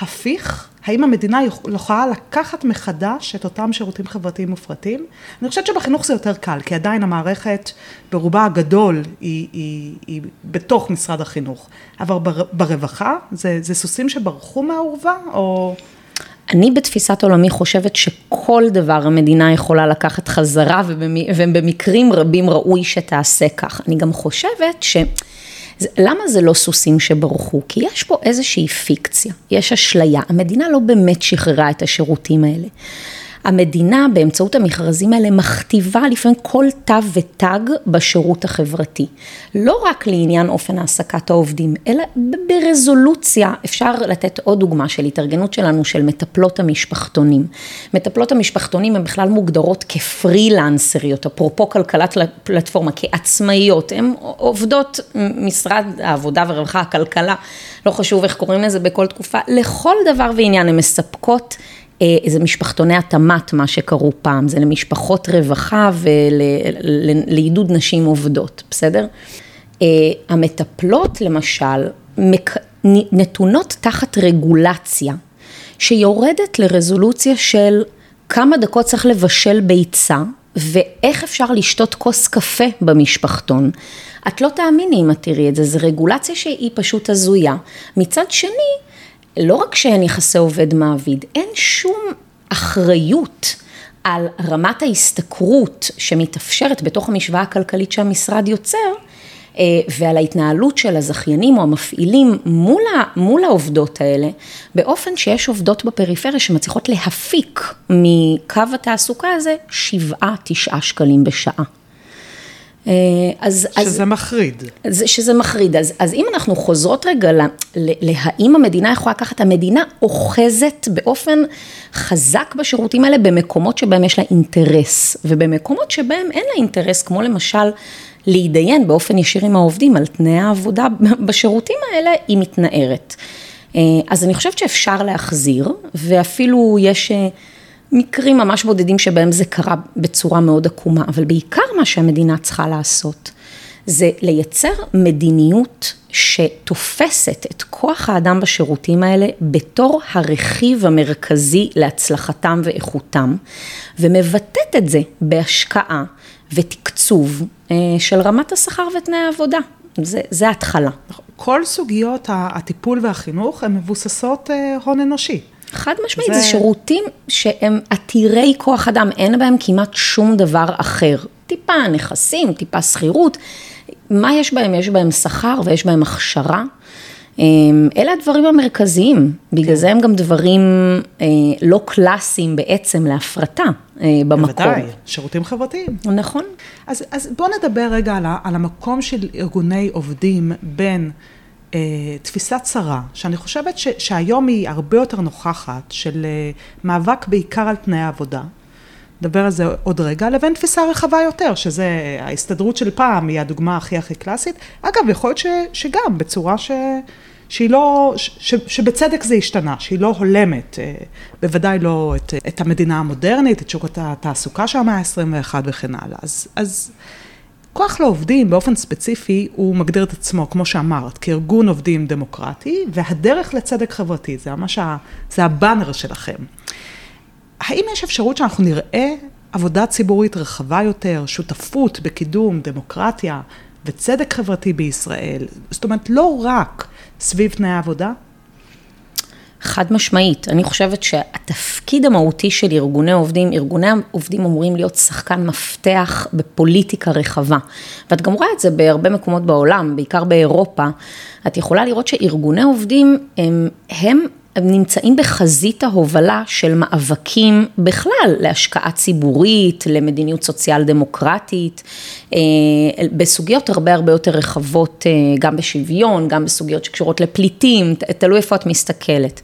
[0.00, 0.68] הפיך?
[0.84, 1.40] האם המדינה
[1.74, 5.06] יכולה לקחת מחדש את אותם שירותים חברתיים מופרטים?
[5.42, 7.70] אני חושבת שבחינוך זה יותר קל, כי עדיין המערכת
[8.12, 11.68] ברובה הגדול היא, היא, היא בתוך משרד החינוך.
[12.00, 15.74] אבל בר, ברווחה, זה, זה סוסים שברחו מהאורווה, או...
[16.52, 20.82] אני בתפיסת עולמי חושבת שכל דבר המדינה יכולה לקחת חזרה,
[21.36, 23.80] ובמקרים רבים ראוי שתעשה כך.
[23.88, 24.96] אני גם חושבת ש...
[25.98, 27.62] למה זה לא סוסים שברחו?
[27.68, 32.68] כי יש פה איזושהי פיקציה, יש אשליה, המדינה לא באמת שחררה את השירותים האלה.
[33.44, 39.06] המדינה באמצעות המכרזים האלה מכתיבה לפעמים כל תו ותג בשירות החברתי.
[39.54, 42.02] לא רק לעניין אופן העסקת העובדים, אלא
[42.48, 47.46] ברזולוציה, אפשר לתת עוד דוגמה של התארגנות שלנו של מטפלות המשפחתונים.
[47.94, 56.80] מטפלות המשפחתונים הן בכלל מוגדרות כפרילנסריות, אפרופו כלכלת פלטפורמה, כעצמאיות, הן עובדות משרד העבודה והרווחה,
[56.80, 57.34] הכלכלה,
[57.86, 61.56] לא חשוב איך קוראים לזה בכל תקופה, לכל דבר ועניין הן מספקות
[62.26, 69.06] זה משפחתוני התמ"ת, מה שקראו פעם, זה למשפחות רווחה ולעידוד נשים עובדות, בסדר?
[69.82, 69.86] אה,
[70.28, 71.88] המטפלות למשל,
[73.12, 75.14] נתונות תחת רגולציה,
[75.78, 77.82] שיורדת לרזולוציה של
[78.28, 80.22] כמה דקות צריך לבשל ביצה,
[80.56, 83.70] ואיך אפשר לשתות כוס קפה במשפחתון.
[84.28, 87.56] את לא תאמיני אם את תראי את זה, זו רגולציה שהיא פשוט הזויה.
[87.96, 88.89] מצד שני,
[89.36, 92.00] לא רק שאין יחסי עובד מעביד, אין שום
[92.48, 93.56] אחריות
[94.04, 98.78] על רמת ההשתכרות שמתאפשרת בתוך המשוואה הכלכלית שהמשרד יוצר,
[99.58, 99.64] אה,
[99.98, 104.28] ועל ההתנהלות של הזכיינים או המפעילים מול, ה, מול העובדות האלה,
[104.74, 111.64] באופן שיש עובדות בפריפריה שמצליחות להפיק מקו התעסוקה הזה שבעה, תשעה שקלים בשעה.
[112.86, 112.92] אה,
[113.40, 114.62] אז, שזה אז, מחריד.
[115.06, 117.30] שזה מחריד, אז, אז אם אנחנו חוזרות רגע
[117.76, 121.38] להאם המדינה יכולה לקחת, המדינה אוחזת באופן
[121.94, 127.70] חזק בשירותים האלה במקומות שבהם יש לה אינטרס, ובמקומות שבהם אין לה אינטרס, כמו למשל
[128.26, 130.86] להתדיין באופן ישיר עם העובדים על תנאי העבודה
[131.26, 133.16] בשירותים האלה, היא מתנערת.
[133.76, 137.12] אה, אז אני חושבת שאפשר להחזיר, ואפילו יש...
[137.92, 143.30] מקרים ממש בודדים שבהם זה קרה בצורה מאוד עקומה, אבל בעיקר מה שהמדינה צריכה לעשות,
[143.86, 153.36] זה לייצר מדיניות שתופסת את כוח האדם בשירותים האלה בתור הרכיב המרכזי להצלחתם ואיכותם,
[153.98, 156.04] ומבטאת את זה בהשקעה
[156.52, 159.58] ותקצוב אה, של רמת השכר ותנאי העבודה.
[160.02, 160.90] זה, זה התחלה.
[161.36, 165.40] כל סוגיות הטיפול והחינוך הן מבוססות אה, הון אנושי.
[165.72, 166.40] חד משמעית, זה...
[166.40, 171.16] זה שירותים שהם עתירי כוח אדם, אין בהם כמעט שום דבר אחר.
[171.46, 173.36] טיפה נכסים, טיפה שכירות,
[174.10, 174.74] מה יש בהם?
[174.74, 176.64] יש בהם שכר ויש בהם הכשרה.
[177.38, 179.74] אמ, אלה הדברים המרכזיים, בגלל כן.
[179.74, 180.60] זה הם גם דברים
[181.20, 181.26] אה,
[181.62, 183.64] לא קלאסיים בעצם להפרטה
[184.00, 184.46] אה, במקום.
[184.46, 185.96] בוודאי, שירותים חברתיים.
[186.04, 186.44] נכון.
[186.86, 191.10] אז, אז בואו נדבר רגע על, על המקום של ארגוני עובדים בין
[192.22, 196.50] תפיסה צרה, שאני חושבת ש, שהיום היא הרבה יותר נוכחת, של אה,
[196.84, 198.42] מאבק בעיקר על תנאי העבודה.
[199.20, 203.76] נדבר על זה עוד רגע, לבין תפיסה רחבה יותר, שזה ההסתדרות של פעם, היא הדוגמה
[203.76, 204.54] הכי הכי קלאסית.
[204.82, 206.70] אגב, יכול להיות ש, שגם בצורה ש,
[207.48, 210.94] שהיא לא, ש, שבצדק זה השתנה, שהיא לא הולמת, אה,
[211.42, 216.18] בוודאי לא את, את המדינה המודרנית, את שוק התעסוקה של המאה ה-21 וכן הלאה.
[216.22, 216.90] אז, אז
[217.72, 223.92] כוח לעובדים באופן ספציפי, הוא מגדיר את עצמו, כמו שאמרת, כארגון עובדים דמוקרטי, והדרך לצדק
[223.92, 224.96] חברתי, זה ממש, ה,
[225.34, 226.36] זה הבאנר שלכם.
[227.60, 229.14] האם יש אפשרות שאנחנו נראה
[229.52, 233.40] עבודה ציבורית רחבה יותר, שותפות בקידום דמוקרטיה
[233.84, 235.46] וצדק חברתי בישראל?
[235.70, 236.86] זאת אומרת, לא רק
[237.20, 238.12] סביב תנאי עבודה,
[239.60, 246.26] חד משמעית, אני חושבת שהתפקיד המהותי של ארגוני עובדים, ארגוני עובדים אמורים להיות שחקן מפתח
[246.32, 247.58] בפוליטיקה רחבה.
[248.10, 250.86] ואת גם רואה את זה בהרבה מקומות בעולם, בעיקר באירופה.
[251.46, 254.20] את יכולה לראות שארגוני עובדים הם, הם
[254.58, 261.82] נמצאים בחזית ההובלה של מאבקים בכלל להשקעה ציבורית, למדיניות סוציאל דמוקרטית,
[262.34, 262.40] אה,
[263.12, 268.66] בסוגיות הרבה הרבה יותר רחבות, אה, גם בשוויון, גם בסוגיות שקשורות לפליטים, תלוי איפה את
[268.66, 269.40] מסתכלת.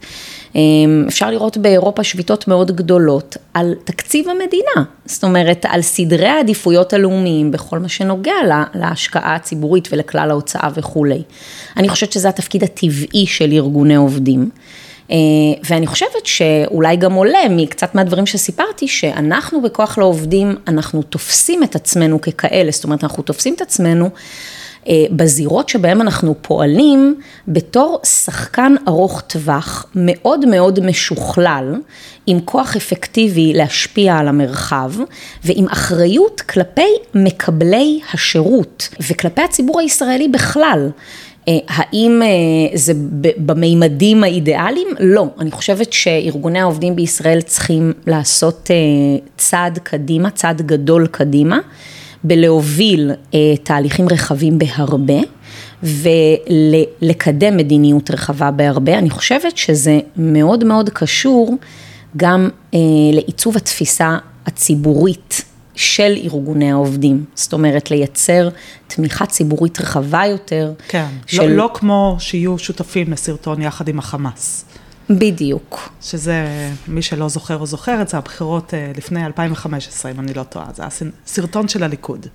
[0.55, 0.61] אה,
[1.07, 7.51] אפשר לראות באירופה שביתות מאוד גדולות על תקציב המדינה, זאת אומרת על סדרי העדיפויות הלאומיים
[7.51, 8.33] בכל מה שנוגע
[8.73, 11.21] להשקעה הציבורית ולכלל ההוצאה וכולי.
[11.77, 14.49] אני חושבת שזה התפקיד הטבעי של ארגוני עובדים.
[15.11, 15.15] אה,
[15.69, 22.21] ואני חושבת שאולי גם עולה מקצת מהדברים שסיפרתי, שאנחנו בכוח לעובדים, אנחנו תופסים את עצמנו
[22.21, 24.09] ככאלה, זאת אומרת, אנחנו תופסים את עצמנו
[24.87, 27.15] אה, בזירות שבהן אנחנו פועלים
[27.47, 31.75] בתור שחקן ארוך טווח מאוד מאוד משוכלל,
[32.27, 34.91] עם כוח אפקטיבי להשפיע על המרחב
[35.45, 40.89] ועם אחריות כלפי מקבלי השירות וכלפי הציבור הישראלי בכלל.
[41.47, 42.93] אה, האם אה, זה
[43.37, 44.87] במימדים האידיאליים?
[44.99, 45.27] לא.
[45.39, 48.75] אני חושבת שארגוני העובדים בישראל צריכים לעשות אה,
[49.37, 51.59] צעד קדימה, צעד גדול קדימה,
[52.23, 53.11] בלהוביל
[53.63, 55.19] תהליכים רחבים בהרבה.
[55.83, 58.97] ולקדם מדיניות רחבה בהרבה.
[58.97, 61.57] אני חושבת שזה מאוד מאוד קשור
[62.17, 62.79] גם אה,
[63.13, 65.41] לעיצוב התפיסה הציבורית
[65.77, 68.49] של ארגוני העובדים, זאת אומרת לייצר
[68.87, 70.73] תמיכה ציבורית רחבה יותר.
[70.87, 71.41] כן, של...
[71.41, 74.65] לא, לא כמו שיהיו שותפים לסרטון יחד עם החמאס.
[75.09, 75.89] בדיוק.
[76.01, 76.47] שזה,
[76.87, 80.81] מי שלא זוכר או זוכרת, זה הבחירות אה, לפני 2015, אם אני לא טועה, זה
[80.81, 80.91] היה
[81.25, 82.27] סרטון של הליכוד.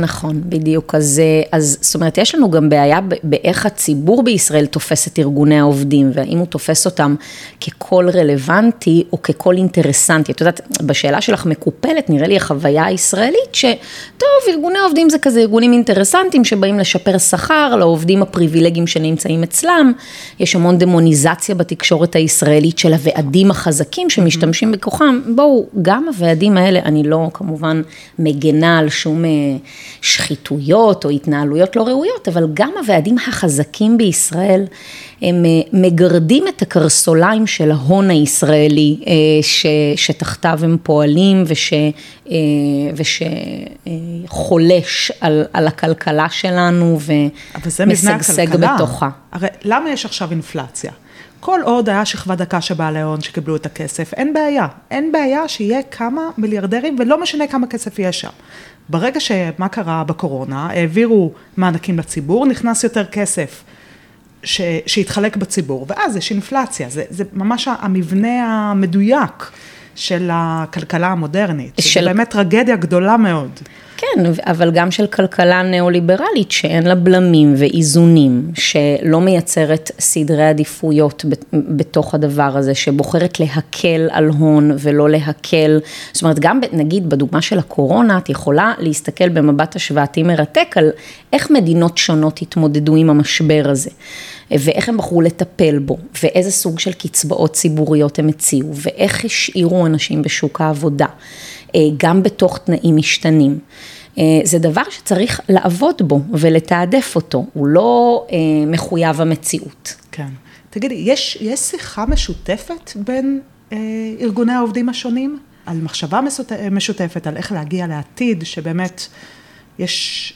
[0.00, 0.94] נכון, בדיוק.
[0.94, 5.58] אז, אה, אז זאת אומרת, יש לנו גם בעיה באיך הציבור בישראל תופס את ארגוני
[5.58, 7.14] העובדים, והאם הוא תופס אותם
[7.60, 10.32] כקול רלוונטי או כקול אינטרסנטי.
[10.32, 15.72] את יודעת, בשאלה שלך מקופלת, נראה לי החוויה הישראלית, שטוב, ארגוני העובדים זה כזה ארגונים
[15.72, 19.92] אינטרסנטיים שבאים לשפר שכר לעובדים הפריבילגיים שנמצאים אצלם.
[20.40, 25.20] יש המון דמוניזציה בתקשורת הישראלית של הוועדים החזקים שמשתמשים בכוחם.
[25.34, 27.82] בואו, גם הוועדים האלה, אני לא כמובן
[28.18, 29.24] מגנה על שום...
[30.02, 34.64] שחיתויות או התנהלויות לא ראויות, אבל גם הוועדים החזקים בישראל,
[35.22, 41.72] הם אה, מגרדים את הקרסוליים של ההון הישראלי אה, ש, שתחתיו הם פועלים וש,
[42.30, 42.36] אה,
[44.26, 49.08] ושחולש על, על הכלכלה שלנו ומשגשג בתוכה.
[49.32, 50.92] הרי למה יש עכשיו אינפלציה?
[51.40, 54.66] כל עוד היה שכבה דקה של בעלי הון שקיבלו את הכסף, אין בעיה.
[54.90, 58.28] אין בעיה שיהיה כמה מיליארדרים ולא משנה כמה כסף יש שם.
[58.88, 63.64] ברגע שמה קרה בקורונה, העבירו מענקים לציבור, נכנס יותר כסף
[64.42, 69.50] ש, שהתחלק בציבור, ואז יש אינפלציה, זה, זה ממש המבנה המדויק
[69.94, 72.00] של הכלכלה המודרנית, של...
[72.00, 73.60] זה באמת טרגדיה גדולה מאוד.
[73.96, 82.14] כן, אבל גם של כלכלה ניאו-ליברלית שאין לה בלמים ואיזונים, שלא מייצרת סדרי עדיפויות בתוך
[82.14, 85.80] הדבר הזה, שבוחרת להקל על הון ולא להקל,
[86.12, 90.90] זאת אומרת, גם נגיד בדוגמה של הקורונה, את יכולה להסתכל במבט השוואתי מרתק על
[91.32, 93.90] איך מדינות שונות התמודדו עם המשבר הזה.
[94.50, 100.22] ואיך הם בחרו לטפל בו, ואיזה סוג של קצבאות ציבוריות הם הציעו, ואיך השאירו אנשים
[100.22, 101.06] בשוק העבודה.
[101.76, 103.58] אה, גם בתוך תנאים משתנים.
[104.18, 108.36] אה, זה דבר שצריך לעבוד בו ולתעדף אותו, הוא לא אה,
[108.66, 109.94] מחויב המציאות.
[110.12, 110.28] כן.
[110.70, 113.40] תגידי, יש, יש שיחה משותפת בין
[113.72, 113.78] אה,
[114.20, 115.38] ארגוני העובדים השונים?
[115.66, 116.20] על מחשבה
[116.70, 119.06] משותפת, על איך להגיע לעתיד, שבאמת
[119.78, 120.32] יש...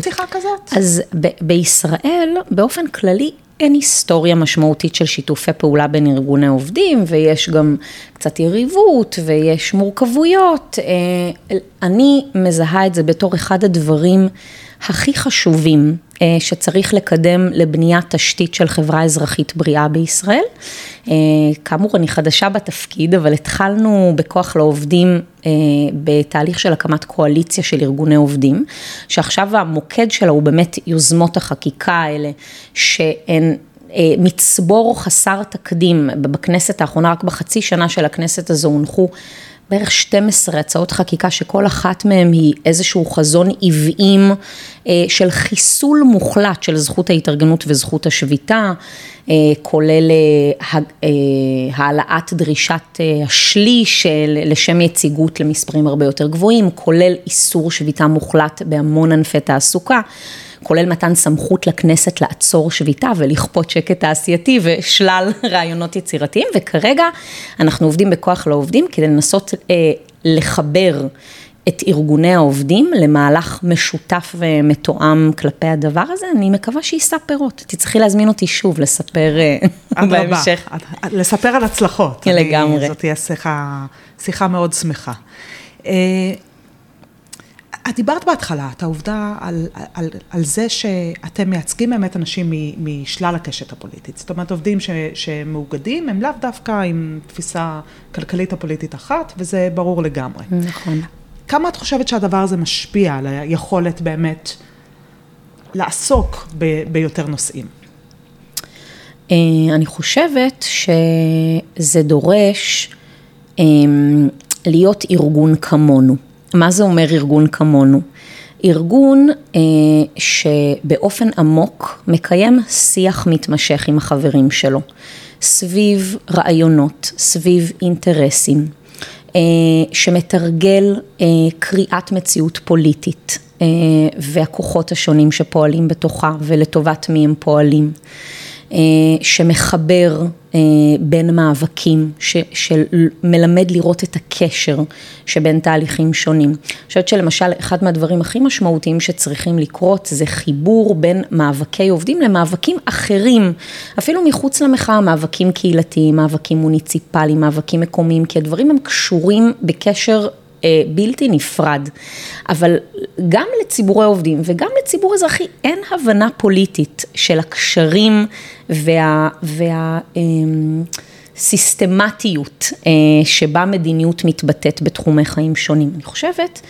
[0.00, 0.72] שיחה כזאת?
[0.76, 7.50] אז ב- בישראל, באופן כללי, אין היסטוריה משמעותית של שיתופי פעולה בין ארגוני עובדים, ויש
[7.50, 7.76] גם
[8.12, 10.78] קצת יריבות, ויש מורכבויות.
[10.78, 14.28] אה, אני מזהה את זה בתור אחד הדברים
[14.88, 15.96] הכי חשובים
[16.38, 20.42] שצריך לקדם לבניית תשתית של חברה אזרחית בריאה בישראל.
[21.08, 21.14] אה,
[21.64, 25.20] כאמור, אני חדשה בתפקיד, אבל התחלנו בכוח לעובדים
[25.92, 28.64] בתהליך של הקמת קואליציה של ארגוני עובדים,
[29.08, 32.30] שעכשיו המוקד שלה הוא באמת יוזמות החקיקה האלה,
[32.74, 33.56] שהן
[34.18, 39.08] מצבור חסר תקדים, בכנסת האחרונה, רק בחצי שנה של הכנסת הזו הונחו
[39.70, 44.32] בערך 12 הצעות חקיקה שכל אחת מהן היא איזשהו חזון עוועים
[44.88, 48.72] אה, של חיסול מוחלט של זכות ההתארגנות וזכות השביתה,
[49.30, 50.10] אה, כולל
[51.02, 51.08] אה,
[51.74, 54.06] העלאת דרישת השליש
[54.46, 60.00] לשם יציגות למספרים הרבה יותר גבוהים, כולל איסור שביתה מוחלט בהמון ענפי תעסוקה.
[60.64, 67.04] כולל מתן סמכות לכנסת לעצור שביתה ולכפות שקט תעשייתי ושלל רעיונות יצירתיים, וכרגע
[67.60, 69.74] אנחנו עובדים בכוח לעובדים כדי לנסות אה,
[70.24, 71.06] לחבר
[71.68, 77.64] את ארגוני העובדים למהלך משותף ומתואם כלפי הדבר הזה, אני מקווה שיישא פירות.
[77.66, 80.68] תצטרכי להזמין אותי שוב לספר אה, בהמשך.
[81.12, 82.26] לספר על הצלחות.
[82.26, 82.88] לגמרי.
[82.88, 83.86] זאת תהיה שיחה,
[84.18, 85.12] שיחה מאוד שמחה.
[87.88, 93.72] את דיברת בהתחלה, את העובדה על, על, על זה שאתם מייצגים באמת אנשים משלל הקשת
[93.72, 94.18] הפוליטית.
[94.18, 97.80] זאת אומרת, עובדים ש, שמאוגדים הם לאו דווקא עם תפיסה
[98.14, 100.44] כלכלית או פוליטית אחת, וזה ברור לגמרי.
[100.50, 101.00] נכון.
[101.48, 104.50] כמה את חושבת שהדבר הזה משפיע על היכולת באמת
[105.74, 107.66] לעסוק ב, ביותר נושאים?
[109.30, 109.36] אה,
[109.74, 112.90] אני חושבת שזה דורש
[113.58, 113.64] אה,
[114.66, 116.16] להיות ארגון כמונו.
[116.54, 118.00] מה זה אומר ארגון כמונו?
[118.64, 119.60] ארגון אה,
[120.16, 124.80] שבאופן עמוק מקיים שיח מתמשך עם החברים שלו,
[125.42, 128.66] סביב רעיונות, סביב אינטרסים,
[129.36, 129.40] אה,
[129.92, 131.26] שמתרגל אה,
[131.58, 133.66] קריאת מציאות פוליטית אה,
[134.18, 137.92] והכוחות השונים שפועלים בתוכה ולטובת מי הם פועלים.
[139.20, 140.22] שמחבר
[141.00, 142.10] בין מאבקים,
[142.52, 144.78] שמלמד לראות את הקשר
[145.26, 146.48] שבין תהליכים שונים.
[146.50, 152.76] אני חושבת שלמשל, אחד מהדברים הכי משמעותיים שצריכים לקרות זה חיבור בין מאבקי עובדים למאבקים
[152.84, 153.52] אחרים,
[153.98, 160.43] אפילו מחוץ למחאה, מאבקים קהילתיים, מאבקים מוניציפליים, מאבקים מקומיים, כי הדברים הם קשורים בקשר אה,
[160.88, 161.88] בלתי נפרד,
[162.48, 162.76] אבל
[163.28, 168.26] גם לציבורי עובדים וגם לציבור אזרחי אין הבנה פוליטית של הקשרים
[168.70, 169.28] וה...
[169.42, 169.98] וה
[171.36, 172.92] סיסטמטיות אה,
[173.24, 175.90] שבה מדיניות מתבטאת בתחומי חיים שונים.
[175.94, 176.60] אני חושבת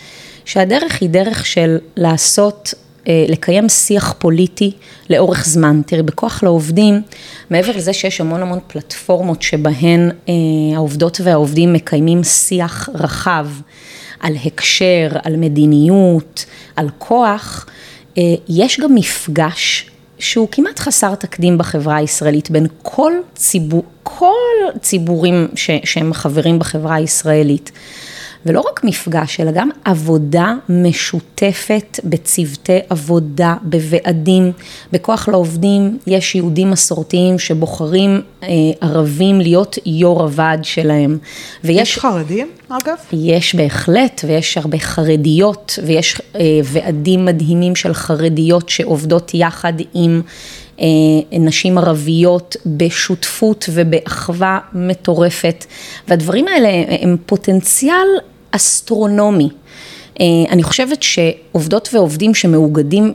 [0.45, 2.73] שהדרך היא דרך של לעשות
[3.07, 4.71] אה, לקיים שיח פוליטי
[5.09, 5.81] לאורך זמן.
[5.85, 7.01] תראי, בכוח לעובדים,
[7.49, 10.33] מעבר לזה שיש המון המון פלטפורמות שבהן אה,
[10.75, 13.47] העובדות והעובדים מקיימים שיח רחב
[14.25, 17.65] על הקשר, על מדיניות, על כוח,
[18.17, 24.31] אה, יש גם מפגש שהוא כמעט חסר תקדים בחברה הישראלית בין כל, ציבור, כל
[24.81, 27.71] ציבורים ש, שהם חברים בחברה הישראלית.
[28.45, 34.51] ולא רק מפגש, אלא גם עבודה משותפת בצוותי עבודה, בוועדים,
[34.91, 38.47] בכוח לעובדים, יש יהודים מסורתיים שבוחרים אה,
[38.81, 41.17] ערבים להיות יו"ר הוועד שלהם.
[41.63, 41.91] ויש...
[41.91, 42.95] יש חרדים, אגב?
[43.13, 50.21] יש בהחלט, ויש הרבה חרדיות, ויש אה, ועדים מדהימים של חרדיות שעובדות יחד עם...
[50.79, 55.65] אה, נשים ערביות בשותפות ובאחווה מטורפת,
[56.07, 56.69] והדברים האלה
[57.01, 58.07] הם פוטנציאל
[58.55, 59.49] אסטרונומי.
[60.19, 63.13] אה, אני חושבת שעובדות ועובדים שמאוגדים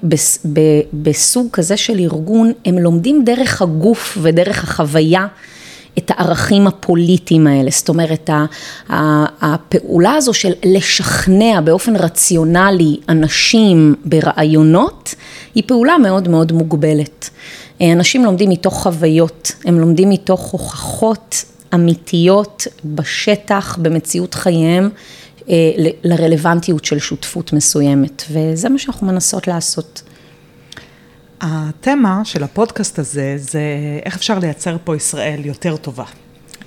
[0.92, 5.26] בסוג כזה של ארגון, הם לומדים דרך הגוף ודרך החוויה
[5.98, 8.31] את הערכים הפוליטיים האלה, זאת אומרת
[9.40, 15.14] הפעולה הזו של לשכנע באופן רציונלי אנשים ברעיונות,
[15.55, 17.31] היא פעולה מאוד מאוד מוגבלת.
[17.81, 24.90] אה, אנשים לומדים מתוך חוויות, הם לומדים מתוך הוכחות אמיתיות בשטח, במציאות חייהם.
[25.50, 30.02] אה, לרלוונטיות של שותפות מסוימת, וזה מה שאנחנו מנסות לעשות.
[31.40, 33.62] התמה של הפודקאסט הזה זה
[34.04, 36.04] איך אפשר לייצר פה ישראל יותר טובה.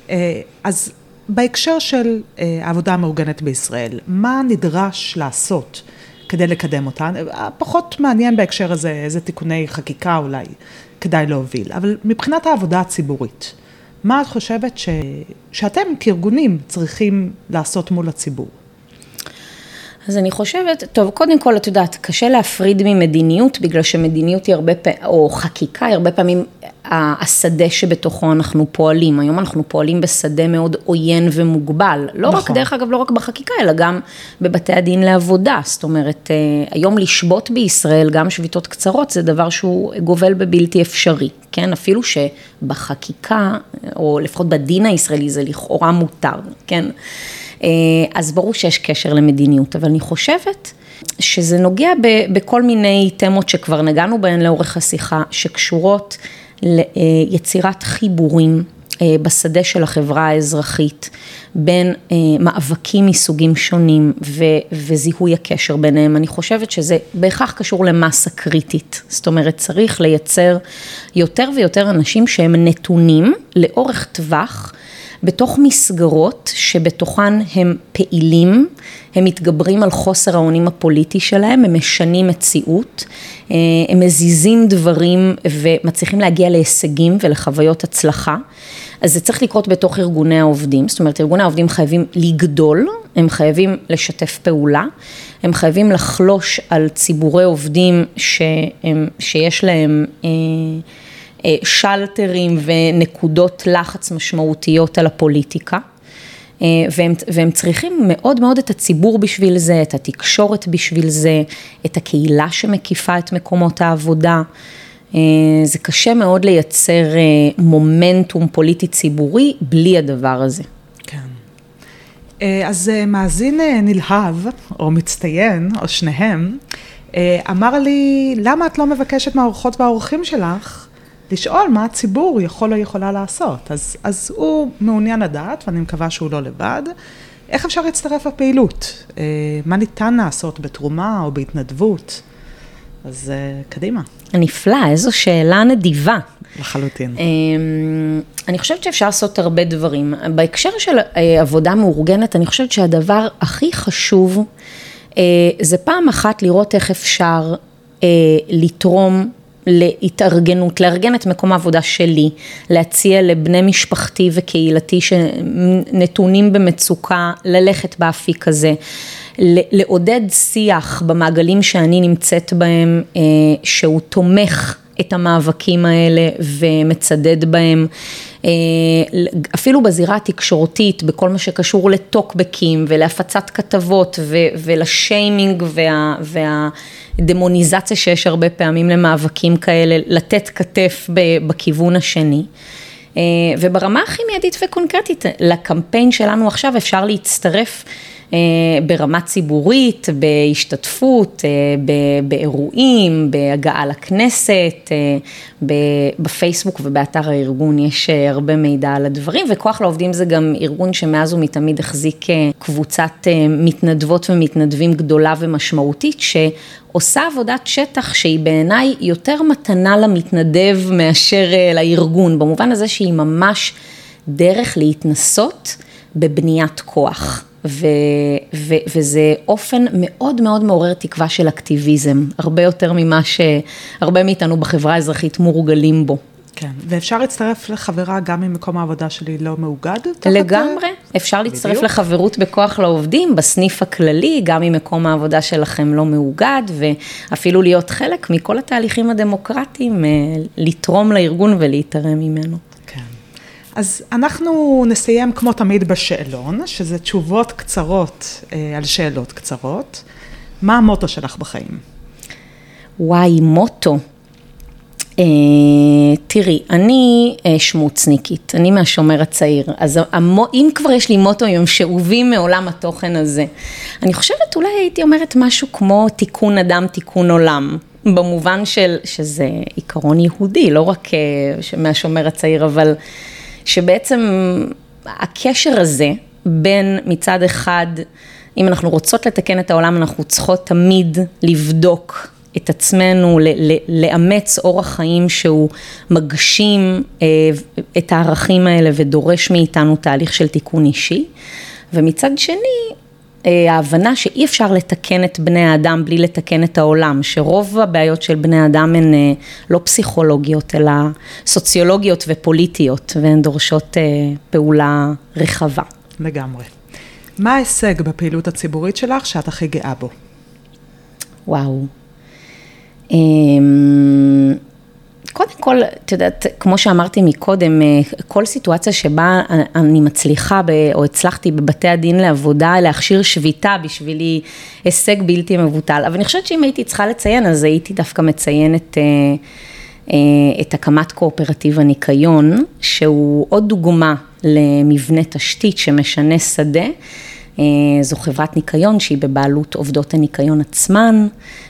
[0.10, 0.92] אה, אז
[1.30, 5.82] בהקשר של אה, העבודה המאורגנת בישראל, מה נדרש לעשות
[6.30, 7.12] כדי לקדם אותה?
[7.58, 10.46] פחות מעניין בהקשר הזה איזה תיקוני חקיקה אולי
[11.02, 13.54] כדאי להוביל, אבל מבחינת העבודה הציבורית,
[14.04, 14.90] מה את חושבת ש...
[15.52, 18.48] שאתם כארגונים צריכים לעשות מול הציבור?
[20.08, 24.76] אז אני חושבת, טוב, קודם כל, את יודעת, קשה להפריד ממדיניות, בגלל שמדיניות היא הרבה
[24.76, 26.46] פעמים, או חקיקה היא הרבה פעמים
[26.86, 29.20] השדה שבתוכו אנחנו פועלים.
[29.20, 32.08] היום אנחנו פועלים בשדה מאוד עוין ומוגבל.
[32.14, 32.42] לא נכון.
[32.42, 34.00] רק, דרך אגב, לא רק בחקיקה, אלא גם
[34.42, 35.62] בבתי הדין לעבודה.
[35.64, 36.36] זאת אומרת, אה,
[36.72, 41.30] היום לשבות בישראל, גם שביתות קצרות, זה דבר שהוא גובל בבלתי אפשרי.
[41.52, 43.58] כן, אפילו שבחקיקה,
[43.96, 46.36] או לפחות בדין הישראלי, זה לכאורה מותר,
[46.68, 46.86] כן.
[47.64, 47.70] אה,
[48.14, 50.74] אז ברור שיש קשר למדיניות, אבל אני חושבת
[51.20, 51.90] שזה נוגע
[52.34, 56.18] בכל מיני תמות שכבר נגענו בהן לאורך השיחה, שקשורות
[56.62, 58.64] ליצירת חיבורים
[59.02, 61.10] אה, בשדה של החברה האזרחית,
[61.56, 66.16] בין אה, מאבקים מסוגים שונים ו- וזיהוי הקשר ביניהם.
[66.18, 69.02] אני חושבת שזה בהכרח קשור למסה קריטית.
[69.10, 70.58] זאת אומרת, צריך לייצר
[71.16, 74.74] יותר ויותר אנשים שהם נתונים לאורך טווח.
[75.24, 78.68] בתוך מסגרות שבתוכן הם פעילים,
[79.16, 83.06] הם מתגברים על חוסר האונים הפוליטי שלהם, הם משנים מציאות,
[83.52, 83.58] אה,
[83.90, 88.38] הם מזיזים דברים ומצליחים להגיע להישגים ולחוויות הצלחה.
[89.02, 93.78] אז זה צריך לקרות בתוך ארגוני העובדים, זאת אומרת ארגוני העובדים חייבים לגדול, הם חייבים
[93.90, 94.86] לשתף פעולה,
[95.44, 100.30] הם חייבים לחלוש על ציבורי עובדים שהם, שיש להם אה,
[101.64, 105.78] שלטרים ונקודות לחץ משמעותיות על הפוליטיקה.
[106.62, 111.44] אה, והם, והם צריכים מאוד מאוד את הציבור בשביל זה, את התקשורת בשביל זה,
[111.86, 114.42] את הקהילה שמקיפה את מקומות העבודה.
[115.16, 115.20] אה,
[115.64, 117.04] זה קשה מאוד לייצר
[117.58, 120.64] מומנטום פוליטי ציבורי בלי הדבר הזה.
[121.04, 121.18] כן.
[122.66, 124.36] אז מאזין נלהב,
[124.80, 126.58] או מצטיין, או שניהם,
[127.50, 130.83] אמר לי, למה את לא מבקשת מהאורחות והאורחים שלך
[131.34, 133.72] לשאול מה הציבור יכול או יכולה לעשות.
[133.72, 136.84] אז, אז הוא מעוניין לדעת, ואני מקווה שהוא לא לבד,
[137.50, 139.04] איך אפשר להצטרף לפעילות?
[139.18, 139.24] אה,
[139.66, 142.22] מה ניתן לעשות בתרומה או בהתנדבות?
[143.06, 144.02] אז אה, קדימה.
[144.34, 146.18] נפלא, איזו שאלה נדיבה.
[146.60, 147.16] לחלוטין.
[147.20, 147.24] אה,
[148.48, 150.14] אני חושבת שאפשר לעשות הרבה דברים.
[150.36, 150.98] בהקשר של
[151.42, 154.46] עבודה מאורגנת, אני חושבת שהדבר הכי חשוב
[155.62, 157.56] זה פעם אחת לראות איך אפשר
[158.50, 159.32] לתרום
[159.68, 162.30] להתארגנות, לארגן את מקום העבודה שלי,
[162.70, 168.74] להציע לבני משפחתי וקהילתי שנתונים במצוקה, ללכת באפיק הזה,
[169.72, 173.22] לעודד שיח במעגלים שאני נמצאת בהם, אה,
[173.64, 177.88] שהוא תומך את המאבקים האלה ומצדד בהם.
[178.46, 178.50] אה,
[179.56, 184.20] אפילו בזירה התקשורתית, בכל מה שקשור לטוקבקים ולהפצת כתבות
[184.58, 186.16] ולשיימינג וה,
[187.20, 191.10] והדמוניזציה שיש הרבה פעמים למאבקים כאלה, לתת כתף
[191.48, 192.44] בכיוון השני.
[193.18, 193.22] אה,
[193.60, 197.86] וברמה הכי מיידית וקונקרטית, לקמפיין שלנו עכשיו אפשר להצטרף
[198.88, 201.50] ברמה ציבורית, בהשתתפות, אה,
[202.28, 205.18] באירועים, בהגעה לכנסת, אה,
[206.20, 211.80] בפייסבוק ובאתר הארגון יש הרבה מידע על הדברים, וכוח לעובדים זה גם ארגון שמאז ומתמיד
[211.80, 212.26] החזיק
[212.60, 222.40] קבוצת מתנדבות ומתנדבים גדולה ומשמעותית, שעושה עבודת שטח שהיא בעיניי יותר מתנה למתנדב מאשר לארגון,
[222.40, 223.74] במובן הזה שהיא ממש
[224.28, 225.76] דרך להתנסות
[226.16, 227.44] בבניית כוח.
[227.66, 227.88] ו,
[228.54, 234.94] ו, וזה אופן מאוד מאוד מעורר תקווה של אקטיביזם, הרבה יותר ממה שהרבה מאיתנו בחברה
[234.94, 236.18] האזרחית מורגלים בו.
[236.56, 240.00] כן, ואפשר להצטרף לחברה גם אם מקום העבודה שלי לא מאוגד?
[240.26, 241.84] לגמרי, אפשר להצטרף בדיוק.
[241.86, 248.30] לחברות בכוח לעובדים בסניף הכללי, גם אם מקום העבודה שלכם לא מאוגד, ואפילו להיות חלק
[248.30, 250.10] מכל התהליכים הדמוקרטיים, אה,
[250.58, 252.58] לתרום לארגון ולהתערם ממנו.
[253.76, 260.04] אז אנחנו נסיים כמו תמיד בשאלון, שזה תשובות קצרות אה, על שאלות קצרות.
[260.62, 261.80] מה המוטו שלך בחיים?
[263.00, 263.98] וואי, מוטו.
[265.20, 265.26] אה,
[266.28, 271.68] תראי, אני אה, שמוצניקית, אני מהשומר הצעיר, אז המו, אם כבר יש לי מוטו הם
[271.68, 273.46] שאובים מעולם התוכן הזה,
[274.04, 277.78] אני חושבת אולי הייתי אומרת משהו כמו תיקון אדם, תיקון עולם.
[278.06, 281.20] במובן של, שזה עיקרון יהודי, לא רק אה,
[281.78, 282.96] מהשומר הצעיר, אבל
[283.66, 284.20] שבעצם
[285.06, 286.12] הקשר הזה
[286.46, 287.88] בין מצד אחד,
[288.58, 293.40] אם אנחנו רוצות לתקן את העולם, אנחנו צריכות תמיד לבדוק את עצמנו,
[293.88, 295.70] לאמץ אורח חיים שהוא
[296.10, 297.28] מגשים אה,
[297.98, 301.26] את הערכים האלה ודורש מאיתנו תהליך של תיקון אישי.
[301.94, 302.96] ומצד שני,
[303.46, 308.60] ההבנה שאי אפשר לתקן את בני האדם בלי לתקן את העולם, שרוב הבעיות של בני
[308.60, 309.34] האדם הן אה,
[309.70, 310.92] לא פסיכולוגיות, אלא
[311.46, 314.04] סוציולוגיות ופוליטיות, והן דורשות אה,
[314.50, 315.84] פעולה רחבה.
[316.20, 316.64] לגמרי.
[317.40, 320.10] מה ההישג בפעילות הציבורית שלך שאת הכי גאה בו?
[321.48, 321.86] וואו.
[325.34, 327.88] קודם כל, את יודעת, כמו שאמרתי מקודם, אה,
[328.28, 329.42] כל סיטואציה שבה
[329.76, 334.42] אני מצליחה ב, או הצלחתי בבתי הדין לעבודה להכשיר שביתה בשבילי
[334.84, 339.04] הישג בלתי מבוטל, אבל אני חושבת שאם הייתי צריכה לציין, אז הייתי דווקא מציינת אה,
[340.14, 346.86] אה, את הקמת קואופרטיב הניקיון, שהוא עוד דוגמה למבנה תשתית שמשנה שדה.
[347.60, 347.64] אה,
[348.02, 351.28] זו חברת ניקיון שהיא בבעלות עובדות הניקיון עצמן,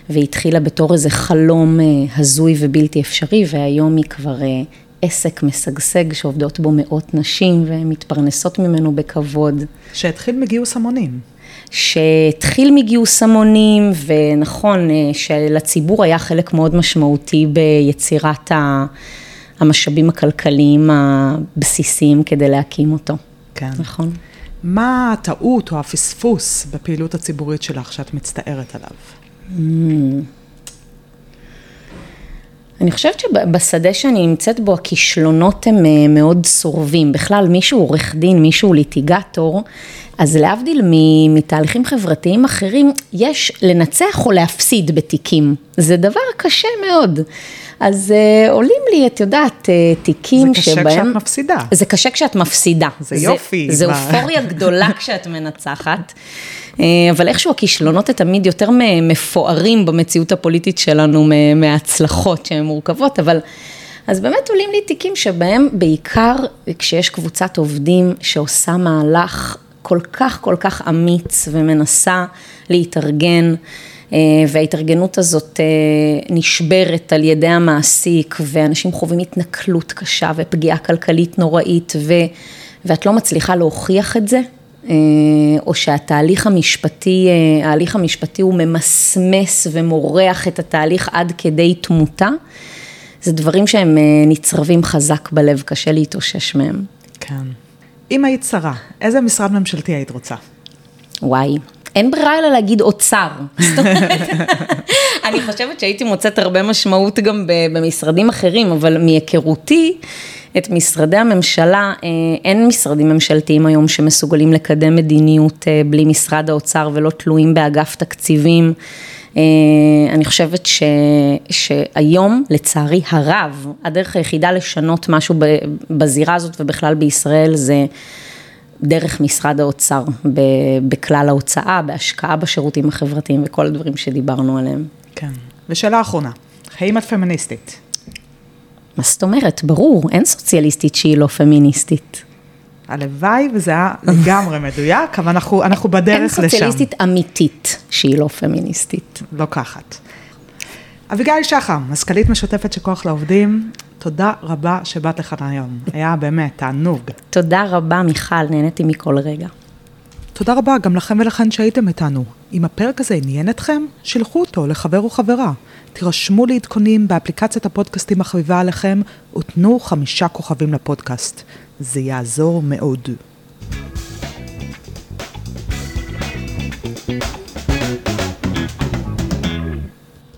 [0.09, 1.85] והתחילה בתור איזה חלום אה,
[2.17, 4.61] הזוי ובלתי אפשרי, והיום היא כבר אה,
[5.01, 9.63] עסק משגשג שעובדות בו מאות נשים ומתפרנסות ממנו בכבוד.
[9.93, 11.19] שהתחיל מגיוס המונים.
[11.71, 18.51] שהתחיל מגיוס המונים, ונכון, שלציבור היה חלק מאוד משמעותי ביצירת
[19.59, 23.13] המשאבים הכלכליים הבסיסיים כדי להקים אותו.
[23.55, 23.69] כן.
[23.79, 24.11] נכון.
[24.63, 28.89] מה הטעות או הפספוס בפעילות הציבורית שלך שאת מצטערת עליו?
[29.49, 30.23] Mm.
[32.81, 37.11] אני חושבת שבשדה שאני נמצאת בו, הכישלונות הם אה, מאוד צורבים.
[37.11, 39.63] בכלל, מישהו עורך דין, מישהו ליטיגטור,
[40.17, 40.81] אז להבדיל
[41.29, 45.55] מתהליכים חברתיים אחרים, יש לנצח או להפסיד בתיקים.
[45.77, 47.19] זה דבר קשה מאוד.
[47.79, 48.13] אז
[48.47, 50.75] uh, עולים לי, את יודעת, uh, תיקים שבהם...
[50.75, 51.57] זה קשה כשאת מפסידה.
[51.71, 52.87] זה קשה כשאת מפסידה.
[52.99, 53.67] זה יופי.
[53.71, 56.13] זה אופוריה גדולה כשאת מנצחת.
[56.73, 58.69] Uh, אבל איכשהו הכישלונות הם תמיד יותר
[59.01, 63.39] מפוארים במציאות הפוליטית שלנו מההצלחות שהן מורכבות, אבל...
[64.07, 66.35] אז באמת עולים לי תיקים שבהם בעיקר
[66.79, 72.25] כשיש קבוצת עובדים שעושה מהלך כל כך כל כך אמיץ ומנסה
[72.69, 73.55] להתארגן.
[74.13, 74.17] אה,
[74.47, 82.13] וההתארגנות הזאת אה, נשברת על ידי המעסיק, ואנשים חווים התנכלות קשה ופגיעה כלכלית נוראית, ו,
[82.85, 84.41] ואת לא מצליחה להוכיח את זה,
[84.89, 84.95] אה,
[85.67, 87.29] או שהתהליך המשפטי,
[87.63, 92.29] ההליך המשפטי הוא ממסמס ומורח את התהליך עד כדי תמותה,
[93.21, 96.83] זה דברים שהם נצרבים חזק בלב, קשה להתאושש מהם.
[97.19, 97.62] כן.
[98.11, 100.35] אם היית שרה, איזה משרד ממשלתי היית רוצה?
[101.21, 101.57] וואי,
[101.95, 103.27] אין ברירה אלא להגיד אוצר.
[105.27, 109.97] אני חושבת שהייתי מוצאת הרבה משמעות גם במשרדים אחרים, אבל מהיכרותי
[110.57, 112.09] את משרדי הממשלה, אה,
[112.45, 118.73] אין משרדים ממשלתיים היום שמסוגלים לקדם מדיניות אה, בלי משרד האוצר ולא תלויים באגף תקציבים.
[119.37, 119.41] אה,
[120.13, 120.83] אני חושבת ש,
[121.49, 125.35] שהיום, לצערי הרב, הדרך היחידה לשנות משהו
[125.89, 127.85] בזירה הזאת ובכלל בישראל זה
[128.83, 130.03] דרך משרד האוצר,
[130.87, 134.85] בכלל ההוצאה, בהשקעה בשירותים החברתיים וכל הדברים שדיברנו עליהם.
[135.15, 135.31] כן.
[135.69, 136.31] ושאלה אחרונה,
[136.79, 137.79] האם את פמיניסטית?
[138.97, 139.63] מה זאת אומרת?
[139.63, 142.23] ברור, אין סוציאליסטית שהיא לא פמיניסטית.
[142.93, 146.41] הלוואי וזה היה לגמרי מדויק, אבל אנחנו, אנחנו בדרך לשם.
[146.41, 149.21] אין סוציאליסטית אמיתית שהיא לא פמיניסטית.
[149.31, 149.95] לוקחת.
[151.13, 155.79] אביגיל שחם, מזכ"לית משותפת של כוח לעובדים, תודה רבה שבאת לכאן היום.
[155.93, 156.99] היה באמת תענוג.
[157.29, 159.47] תודה רבה, מיכל, נהניתי מכל רגע.
[160.33, 162.25] תודה רבה גם לכם ולכן שהייתם איתנו.
[162.53, 165.51] אם הפרק הזה עניין אתכם, שילחו אותו לחבר או חברה.
[165.93, 169.01] תירשמו לעדכונים באפליקציית הפודקאסטים החביבה עליכם,
[169.37, 171.43] ותנו חמישה כוכבים לפודקאסט.
[171.79, 173.09] זה יעזור מאוד.
[177.05, 177.42] thank you